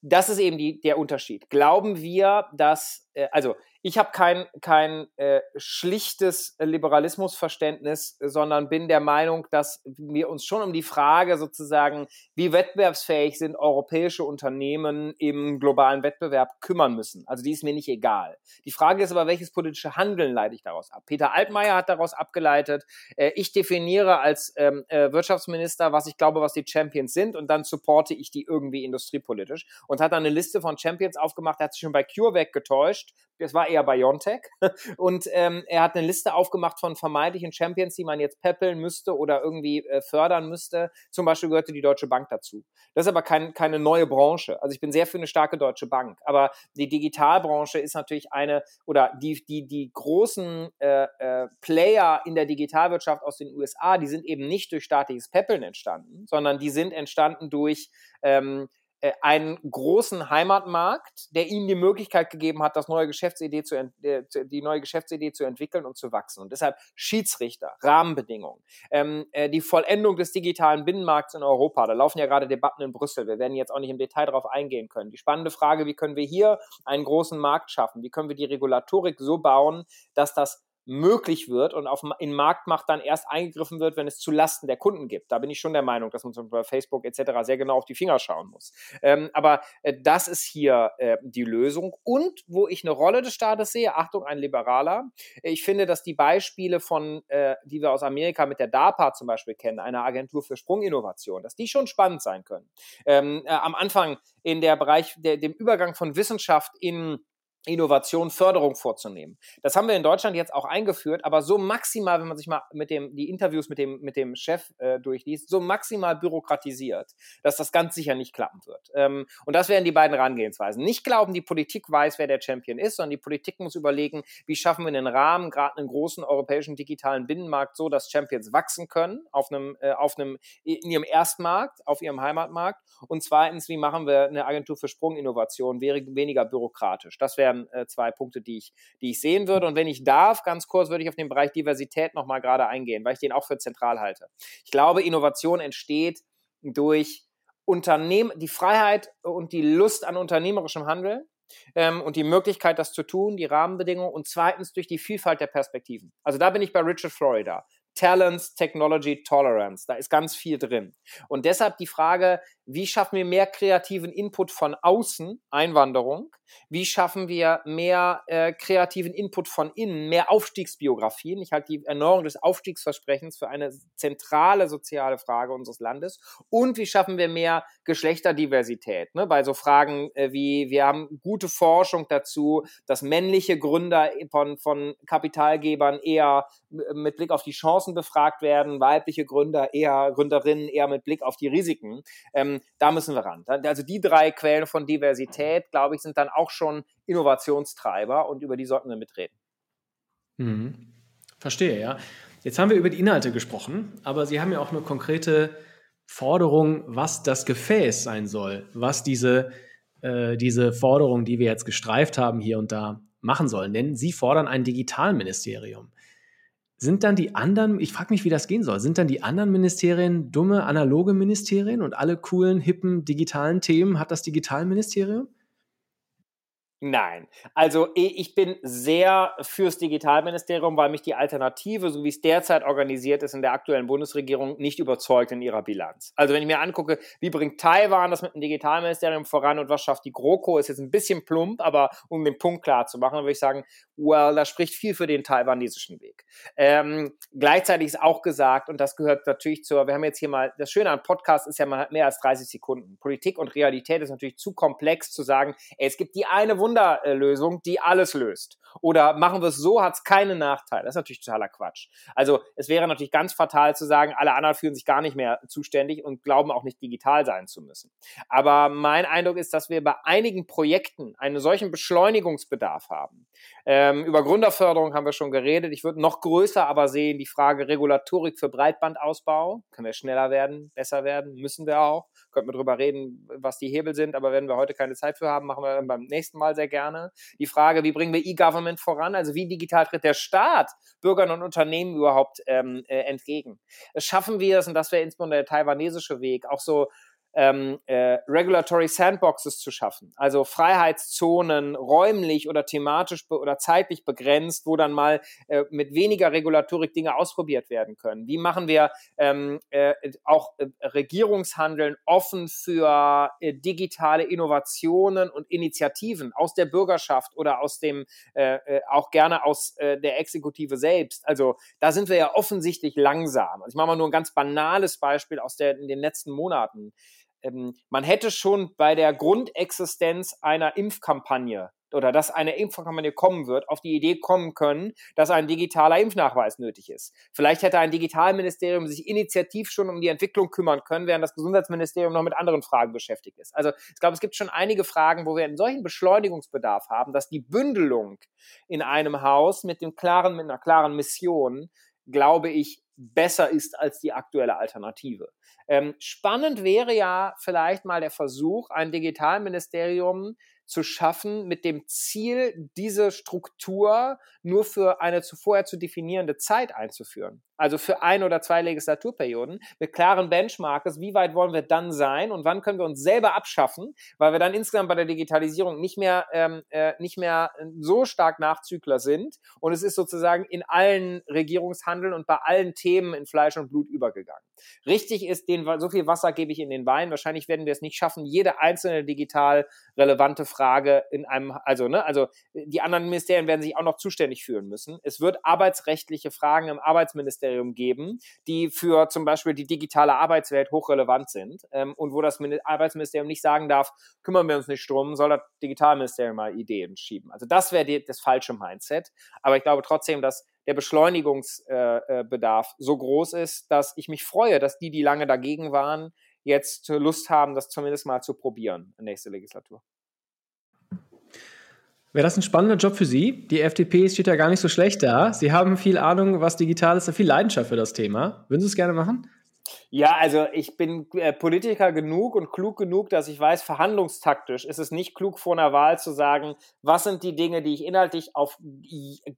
[0.00, 1.50] das ist eben die, der Unterschied.
[1.50, 3.54] Glauben wir, dass, äh, also
[3.86, 10.60] ich habe kein, kein äh, schlichtes Liberalismusverständnis, sondern bin der Meinung, dass wir uns schon
[10.60, 17.22] um die Frage sozusagen, wie wettbewerbsfähig sind europäische Unternehmen im globalen Wettbewerb kümmern müssen.
[17.28, 18.36] Also die ist mir nicht egal.
[18.64, 21.04] Die Frage ist aber, welches politische Handeln leite ich daraus ab?
[21.06, 22.84] Peter Altmaier hat daraus abgeleitet,
[23.16, 27.46] äh, ich definiere als ähm, äh, Wirtschaftsminister, was ich glaube, was die Champions sind und
[27.46, 31.72] dann supporte ich die irgendwie industriepolitisch und hat dann eine Liste von Champions aufgemacht, hat
[31.72, 34.42] sich schon bei CureVac getäuscht, das war eher Biontech.
[34.96, 39.16] Und ähm, er hat eine Liste aufgemacht von vermeintlichen Champions, die man jetzt peppeln müsste
[39.16, 40.90] oder irgendwie äh, fördern müsste.
[41.10, 42.64] Zum Beispiel gehörte die Deutsche Bank dazu.
[42.94, 44.62] Das ist aber kein, keine neue Branche.
[44.62, 46.18] Also ich bin sehr für eine starke Deutsche Bank.
[46.24, 52.34] Aber die Digitalbranche ist natürlich eine, oder die, die, die großen äh, äh, Player in
[52.34, 56.70] der Digitalwirtschaft aus den USA, die sind eben nicht durch staatliches Peppeln entstanden, sondern die
[56.70, 57.90] sind entstanden durch
[58.22, 58.85] ähm, äh,
[59.22, 64.62] einen großen Heimatmarkt, der ihnen die Möglichkeit gegeben hat, das neue Geschäftsidee zu, äh, die
[64.62, 66.42] neue Geschäftsidee zu entwickeln und zu wachsen.
[66.42, 71.86] Und deshalb Schiedsrichter, Rahmenbedingungen, ähm, äh, die Vollendung des digitalen Binnenmarkts in Europa.
[71.86, 73.26] Da laufen ja gerade Debatten in Brüssel.
[73.26, 75.10] Wir werden jetzt auch nicht im Detail darauf eingehen können.
[75.10, 78.02] Die spannende Frage, wie können wir hier einen großen Markt schaffen?
[78.02, 82.88] Wie können wir die Regulatorik so bauen, dass das möglich wird und auf, in Marktmacht
[82.88, 85.32] dann erst eingegriffen wird, wenn es zu Lasten der Kunden gibt.
[85.32, 87.32] Da bin ich schon der Meinung, dass man zum Beispiel bei Facebook etc.
[87.42, 88.72] sehr genau auf die Finger schauen muss.
[89.02, 91.94] Ähm, aber äh, das ist hier äh, die Lösung.
[92.04, 95.10] Und wo ich eine Rolle des Staates sehe, Achtung, ein Liberaler,
[95.42, 99.26] ich finde, dass die Beispiele von, äh, die wir aus Amerika mit der DARPA zum
[99.26, 102.68] Beispiel kennen, einer Agentur für Sprunginnovation, dass die schon spannend sein können.
[103.06, 107.18] Ähm, äh, am Anfang in der Bereich, der, dem Übergang von Wissenschaft in
[107.66, 109.38] Innovation, Förderung vorzunehmen.
[109.62, 112.62] Das haben wir in Deutschland jetzt auch eingeführt, aber so maximal, wenn man sich mal
[112.72, 117.56] mit dem, die Interviews mit dem, mit dem Chef äh, durchliest, so maximal bürokratisiert, dass
[117.56, 118.90] das ganz sicher nicht klappen wird.
[118.94, 120.82] Ähm, und das wären die beiden Herangehensweisen.
[120.82, 124.56] Nicht glauben, die Politik weiß, wer der Champion ist, sondern die Politik muss überlegen, wie
[124.56, 129.24] schaffen wir den Rahmen, gerade einen großen europäischen digitalen Binnenmarkt, so dass Champions wachsen können
[129.32, 132.80] auf einem, äh, auf einem, in ihrem Erstmarkt, auf ihrem Heimatmarkt.
[133.08, 137.18] Und zweitens, wie machen wir eine Agentur für Sprunginnovation, wäre weniger bürokratisch.
[137.18, 139.66] Das wären wären äh, zwei Punkte, die ich, die ich sehen würde.
[139.66, 143.04] Und wenn ich darf, ganz kurz würde ich auf den Bereich Diversität nochmal gerade eingehen,
[143.04, 144.26] weil ich den auch für zentral halte.
[144.64, 146.20] Ich glaube, Innovation entsteht
[146.62, 147.24] durch
[147.64, 151.26] Unternehmen, die Freiheit und die Lust an unternehmerischem Handeln
[151.74, 155.48] ähm, und die Möglichkeit, das zu tun, die Rahmenbedingungen und zweitens durch die Vielfalt der
[155.48, 156.12] Perspektiven.
[156.22, 157.64] Also da bin ich bei Richard Florida.
[157.96, 159.86] Talents, Technology, Tolerance.
[159.88, 160.94] Da ist ganz viel drin.
[161.28, 166.30] Und deshalb die Frage, wie schaffen wir mehr kreativen Input von außen, Einwanderung?
[166.68, 171.40] Wie schaffen wir mehr äh, kreativen Input von innen, mehr Aufstiegsbiografien?
[171.40, 176.18] Ich halte die Erneuerung des Aufstiegsversprechens für eine zentrale soziale Frage unseres Landes.
[176.48, 179.14] Und wie schaffen wir mehr Geschlechterdiversität?
[179.14, 179.26] Ne?
[179.26, 184.94] Bei so Fragen äh, wie, wir haben gute Forschung dazu, dass männliche Gründer von, von
[185.06, 191.04] Kapitalgebern eher mit Blick auf die Chancen befragt werden, weibliche Gründer eher, Gründerinnen eher mit
[191.04, 192.02] Blick auf die Risiken.
[192.34, 193.44] Ähm, da müssen wir ran.
[193.46, 198.56] Also die drei Quellen von Diversität, glaube ich, sind dann auch schon Innovationstreiber und über
[198.56, 199.36] die sollten wir mitreden.
[200.38, 200.92] Mhm.
[201.38, 201.98] Verstehe, ja.
[202.42, 205.56] Jetzt haben wir über die Inhalte gesprochen, aber Sie haben ja auch eine konkrete
[206.06, 209.50] Forderung, was das Gefäß sein soll, was diese,
[210.02, 213.72] äh, diese Forderung, die wir jetzt gestreift haben, hier und da machen sollen.
[213.72, 215.90] Denn Sie fordern ein Digitalministerium.
[216.78, 219.50] Sind dann die anderen, ich frage mich, wie das gehen soll, sind dann die anderen
[219.50, 225.28] Ministerien dumme, analoge Ministerien und alle coolen, hippen, digitalen Themen hat das Digitalministerium?
[226.80, 232.64] Nein, also ich bin sehr fürs Digitalministerium, weil mich die Alternative, so wie es derzeit
[232.64, 236.12] organisiert ist in der aktuellen Bundesregierung, nicht überzeugt in ihrer Bilanz.
[236.16, 239.82] Also wenn ich mir angucke, wie bringt Taiwan das mit dem Digitalministerium voran und was
[239.82, 243.20] schafft die GroKo, ist jetzt ein bisschen plump, aber um den Punkt klar zu machen,
[243.20, 243.64] würde ich sagen,
[243.96, 246.26] well, da spricht viel für den taiwanesischen Weg.
[246.58, 250.52] Ähm, gleichzeitig ist auch gesagt, und das gehört natürlich zur, wir haben jetzt hier mal,
[250.58, 252.98] das Schöne an Podcast ist ja, man hat mehr als 30 Sekunden.
[253.00, 257.62] Politik und Realität ist natürlich zu komplex zu sagen, ey, es gibt die eine Wunderlösung,
[257.62, 258.58] die alles löst.
[258.80, 260.82] Oder machen wir es so, hat es keinen Nachteil.
[260.82, 261.88] Das ist natürlich totaler Quatsch.
[262.14, 265.40] Also es wäre natürlich ganz fatal zu sagen, alle anderen fühlen sich gar nicht mehr
[265.48, 267.90] zuständig und glauben auch nicht digital sein zu müssen.
[268.28, 273.26] Aber mein Eindruck ist, dass wir bei einigen Projekten einen solchen Beschleunigungsbedarf haben.
[273.64, 275.72] Ähm, über Gründerförderung haben wir schon geredet.
[275.72, 279.62] Ich würde noch größer aber sehen die Frage Regulatorik für Breitbandausbau.
[279.70, 281.34] Können wir schneller werden, besser werden?
[281.36, 282.08] Müssen wir auch.
[282.32, 285.28] Könnten wir drüber reden, was die Hebel sind, aber wenn wir heute keine Zeit für
[285.28, 287.12] haben, machen wir dann beim nächsten Mal sehr gerne.
[287.38, 289.14] Die Frage, wie bringen wir E-Government voran?
[289.14, 293.60] Also wie digital tritt der Staat Bürgern und Unternehmen überhaupt ähm, äh, entgegen?
[293.96, 296.88] Schaffen wir es, und das wäre insbesondere der taiwanesische Weg, auch so
[297.36, 304.76] ähm, äh, Regulatory Sandboxes zu schaffen, also Freiheitszonen räumlich oder thematisch oder zeitlich begrenzt, wo
[304.76, 308.26] dann mal äh, mit weniger Regulatorik Dinge ausprobiert werden können.
[308.26, 309.92] Wie machen wir ähm, äh,
[310.24, 317.78] auch äh, Regierungshandeln offen für äh, digitale Innovationen und Initiativen aus der Bürgerschaft oder aus
[317.78, 318.58] dem äh,
[318.88, 321.26] auch gerne aus der Exekutive selbst?
[321.28, 323.62] Also da sind wir ja offensichtlich langsam.
[323.62, 326.94] Also ich mache mal nur ein ganz banales Beispiel aus der, in den letzten Monaten
[327.90, 333.80] man hätte schon bei der Grundexistenz einer Impfkampagne oder dass eine Impfkampagne kommen wird, auf
[333.80, 337.14] die Idee kommen können, dass ein digitaler Impfnachweis nötig ist.
[337.32, 342.12] Vielleicht hätte ein Digitalministerium sich initiativ schon um die Entwicklung kümmern können, während das Gesundheitsministerium
[342.12, 343.54] noch mit anderen Fragen beschäftigt ist.
[343.54, 347.28] Also ich glaube, es gibt schon einige Fragen, wo wir einen solchen Beschleunigungsbedarf haben, dass
[347.28, 348.18] die Bündelung
[348.68, 351.70] in einem Haus mit dem klaren, mit einer klaren Mission,
[352.06, 355.28] glaube ich, besser ist als die aktuelle Alternative.
[355.68, 360.36] Ähm, spannend wäre ja vielleicht mal der Versuch, ein Digitalministerium
[360.66, 367.42] zu schaffen mit dem Ziel, diese Struktur nur für eine zuvor zu definierende Zeit einzuführen.
[367.56, 372.30] Also für ein oder zwei Legislaturperioden mit klaren Benchmarks, wie weit wollen wir dann sein
[372.30, 375.96] und wann können wir uns selber abschaffen, weil wir dann insgesamt bei der Digitalisierung nicht
[375.96, 381.22] mehr, ähm, äh, nicht mehr so stark Nachzügler sind und es ist sozusagen in allen
[381.28, 384.42] Regierungshandeln und bei allen Themen in Fleisch und Blut übergegangen.
[384.86, 387.10] Richtig ist, den, so viel Wasser gebe ich in den Wein.
[387.10, 389.66] Wahrscheinlich werden wir es nicht schaffen, jede einzelne digital
[389.96, 394.44] relevante Frage in einem, also, ne, also die anderen Ministerien werden sich auch noch zuständig
[394.44, 394.98] fühlen müssen.
[395.02, 401.30] Es wird arbeitsrechtliche Fragen im Arbeitsministerium geben, die für zum Beispiel die digitale Arbeitswelt hochrelevant
[401.30, 403.90] sind ähm, und wo das Arbeitsministerium nicht sagen darf,
[404.22, 407.32] kümmern wir uns nicht drum, soll das Digitalministerium mal Ideen schieben.
[407.32, 409.12] Also das wäre das falsche Mindset.
[409.42, 414.58] Aber ich glaube trotzdem, dass der Beschleunigungsbedarf äh, so groß ist, dass ich mich freue,
[414.58, 416.12] dass die, die lange dagegen waren,
[416.46, 419.82] jetzt Lust haben, das zumindest mal zu probieren, nächste Legislatur.
[422.12, 423.46] Wäre das ein spannender Job für Sie?
[423.48, 425.34] Die FDP steht ja gar nicht so schlecht da.
[425.34, 428.46] Sie haben viel Ahnung, was digital ist, viel Leidenschaft für das Thema.
[428.48, 429.28] Würden Sie es gerne machen?
[429.90, 434.78] Ja, also ich bin äh, Politiker genug und klug genug, dass ich weiß, verhandlungstaktisch ist
[434.78, 438.34] es nicht klug vor einer Wahl zu sagen, was sind die Dinge, die ich inhaltlich
[438.34, 438.58] auf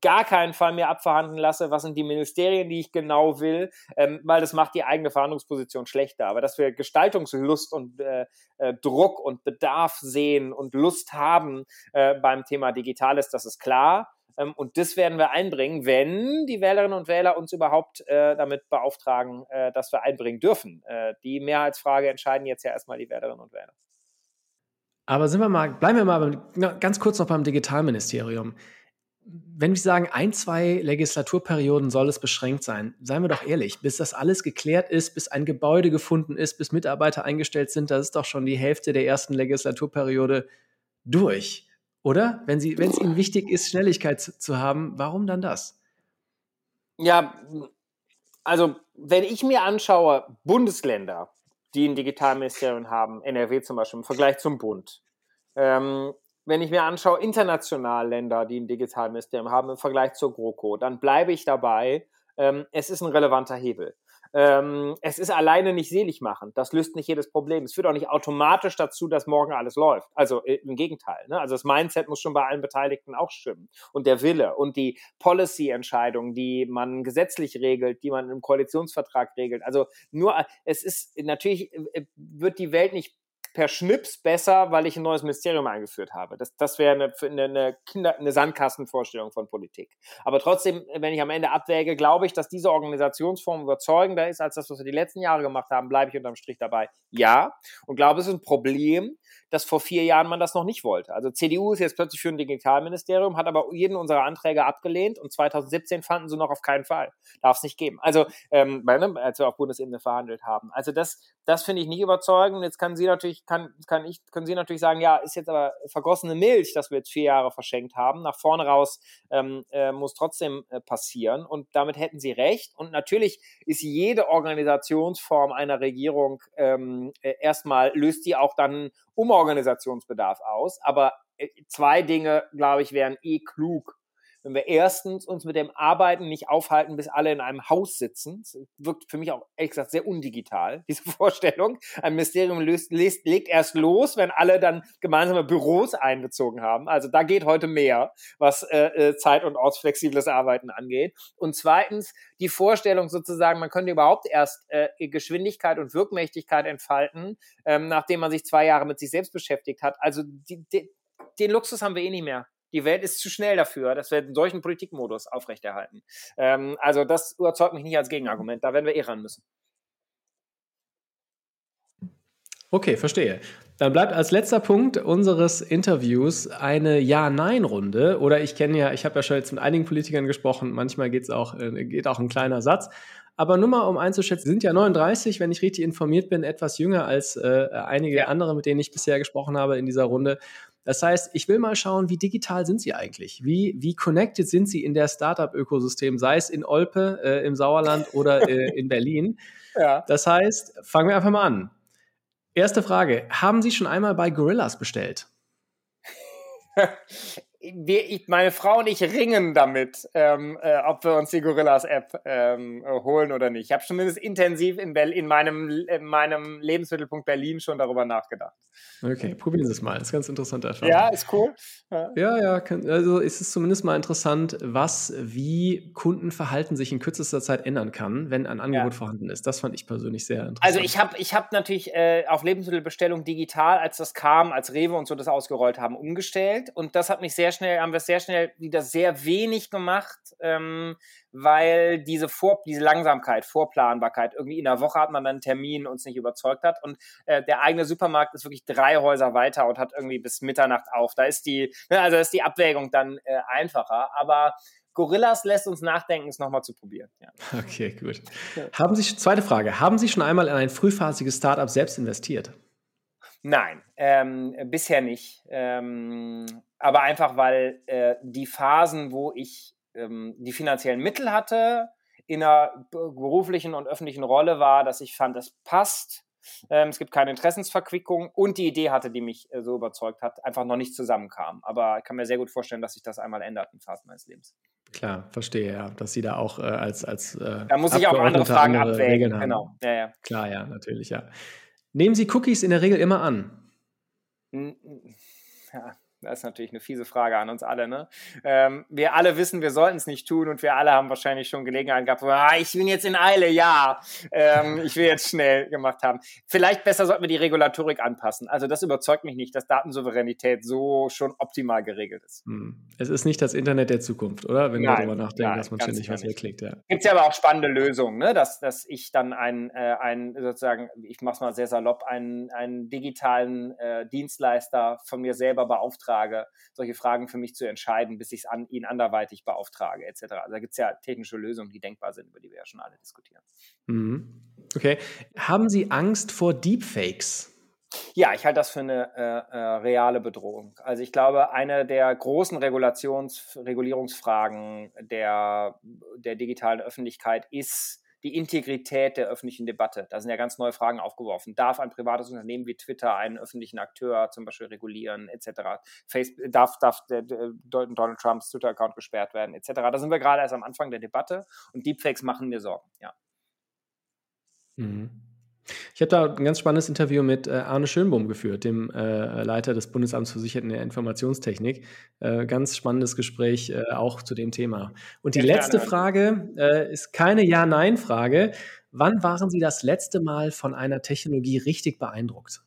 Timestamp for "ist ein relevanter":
62.89-63.57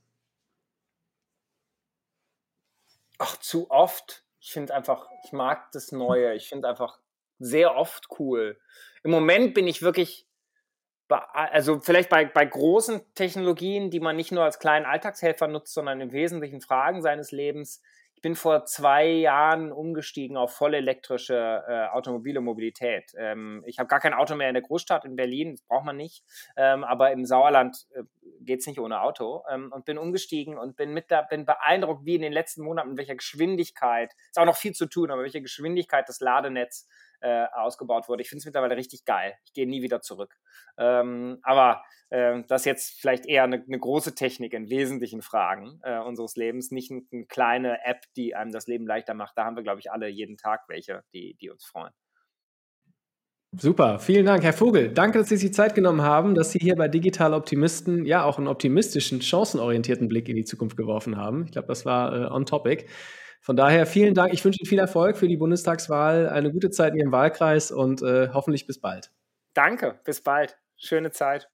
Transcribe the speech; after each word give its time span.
Ach, 3.17 3.37
zu 3.37 3.69
oft. 3.69 4.23
Ich 4.39 4.51
finde 4.51 4.73
einfach, 4.73 5.07
ich 5.25 5.31
mag 5.31 5.71
das 5.71 5.91
Neue. 5.91 6.33
Ich 6.35 6.49
finde 6.49 6.67
einfach 6.67 6.99
sehr 7.39 7.75
oft 7.75 8.07
cool. 8.19 8.59
Im 9.03 9.11
Moment 9.11 9.53
bin 9.53 9.67
ich 9.67 9.81
wirklich 9.81 10.27
also 11.11 11.79
vielleicht 11.79 12.09
bei, 12.09 12.25
bei 12.25 12.45
großen 12.45 13.01
Technologien, 13.15 13.89
die 13.89 13.99
man 13.99 14.15
nicht 14.15 14.31
nur 14.31 14.43
als 14.43 14.59
kleinen 14.59 14.85
Alltagshelfer 14.85 15.47
nutzt, 15.47 15.73
sondern 15.73 16.01
in 16.01 16.11
wesentlichen 16.11 16.61
Fragen 16.61 17.01
seines 17.01 17.31
Lebens. 17.31 17.81
Ich 18.15 18.21
bin 18.21 18.35
vor 18.35 18.65
zwei 18.65 19.07
Jahren 19.07 19.71
umgestiegen 19.71 20.37
auf 20.37 20.53
voll 20.53 20.75
elektrische 20.75 21.63
äh, 21.67 21.87
automobile 21.87 22.39
Mobilität. 22.39 23.13
Ähm, 23.17 23.63
ich 23.65 23.79
habe 23.79 23.87
gar 23.87 23.99
kein 23.99 24.13
Auto 24.13 24.35
mehr 24.35 24.47
in 24.47 24.53
der 24.53 24.61
Großstadt 24.61 25.05
in 25.05 25.15
Berlin, 25.15 25.53
das 25.53 25.63
braucht 25.63 25.85
man 25.85 25.97
nicht. 25.97 26.23
Ähm, 26.55 26.83
aber 26.83 27.11
im 27.13 27.25
Sauerland 27.25 27.87
äh, 27.95 28.03
geht 28.41 28.59
es 28.59 28.67
nicht 28.67 28.79
ohne 28.79 29.01
Auto 29.01 29.41
ähm, 29.49 29.71
und 29.71 29.85
bin 29.85 29.97
umgestiegen 29.97 30.59
und 30.59 30.75
bin 30.75 30.93
mit 30.93 31.09
da, 31.09 31.23
bin 31.23 31.47
beeindruckt, 31.47 32.05
wie 32.05 32.13
in 32.13 32.21
den 32.21 32.31
letzten 32.31 32.63
Monaten, 32.63 32.89
mit 32.89 32.99
welcher 32.99 33.15
Geschwindigkeit, 33.15 34.13
ist 34.29 34.37
auch 34.37 34.45
noch 34.45 34.55
viel 34.55 34.73
zu 34.73 34.85
tun, 34.85 35.09
aber 35.09 35.23
welche 35.23 35.41
Geschwindigkeit 35.41 36.07
das 36.07 36.19
Ladenetz 36.19 36.87
äh, 37.21 37.45
ausgebaut 37.53 38.09
wurde. 38.09 38.21
Ich 38.21 38.29
finde 38.29 38.39
es 38.39 38.45
mittlerweile 38.45 38.75
richtig 38.75 39.05
geil. 39.05 39.33
Ich 39.45 39.53
gehe 39.53 39.67
nie 39.67 39.81
wieder 39.81 40.01
zurück. 40.01 40.35
Ähm, 40.77 41.39
aber 41.43 41.83
äh, 42.09 42.43
das 42.47 42.61
ist 42.61 42.65
jetzt 42.65 43.01
vielleicht 43.01 43.25
eher 43.25 43.43
eine, 43.43 43.63
eine 43.65 43.79
große 43.79 44.15
Technik 44.15 44.53
in 44.53 44.69
wesentlichen 44.69 45.21
Fragen 45.21 45.79
äh, 45.83 45.99
unseres 45.99 46.35
Lebens, 46.35 46.71
nicht 46.71 46.91
eine, 46.91 47.01
eine 47.11 47.25
kleine 47.25 47.85
App, 47.85 48.03
die 48.15 48.35
einem 48.35 48.51
das 48.51 48.67
Leben 48.67 48.85
leichter 48.85 49.13
macht. 49.13 49.37
Da 49.37 49.45
haben 49.45 49.55
wir, 49.55 49.63
glaube 49.63 49.79
ich, 49.79 49.91
alle 49.91 50.07
jeden 50.07 50.37
Tag 50.37 50.61
welche, 50.67 51.03
die, 51.13 51.35
die 51.39 51.49
uns 51.49 51.65
freuen. 51.65 51.93
Super, 53.53 53.99
vielen 53.99 54.25
Dank, 54.25 54.43
Herr 54.43 54.53
Vogel. 54.53 54.93
Danke, 54.93 55.19
dass 55.19 55.27
Sie 55.27 55.35
sich 55.35 55.53
Zeit 55.53 55.75
genommen 55.75 56.01
haben, 56.01 56.35
dass 56.35 56.51
Sie 56.51 56.59
hier 56.59 56.77
bei 56.77 56.87
Digital 56.87 57.33
Optimisten 57.33 58.05
ja 58.05 58.23
auch 58.23 58.37
einen 58.37 58.47
optimistischen, 58.47 59.21
chancenorientierten 59.21 60.07
Blick 60.07 60.29
in 60.29 60.37
die 60.37 60.45
Zukunft 60.45 60.77
geworfen 60.77 61.17
haben. 61.17 61.43
Ich 61.43 61.51
glaube, 61.51 61.67
das 61.67 61.85
war 61.85 62.15
äh, 62.15 62.31
on 62.31 62.45
topic. 62.45 62.85
Von 63.41 63.55
daher 63.55 63.87
vielen 63.87 64.13
Dank. 64.13 64.33
Ich 64.33 64.45
wünsche 64.45 64.59
Ihnen 64.61 64.69
viel 64.69 64.79
Erfolg 64.79 65.17
für 65.17 65.27
die 65.27 65.37
Bundestagswahl, 65.37 66.29
eine 66.29 66.51
gute 66.51 66.69
Zeit 66.69 66.93
in 66.93 66.99
Ihrem 66.99 67.11
Wahlkreis 67.11 67.71
und 67.71 68.03
äh, 68.03 68.29
hoffentlich 68.33 68.67
bis 68.67 68.79
bald. 68.79 69.11
Danke, 69.55 69.99
bis 70.05 70.21
bald. 70.21 70.57
Schöne 70.77 71.11
Zeit. 71.11 71.49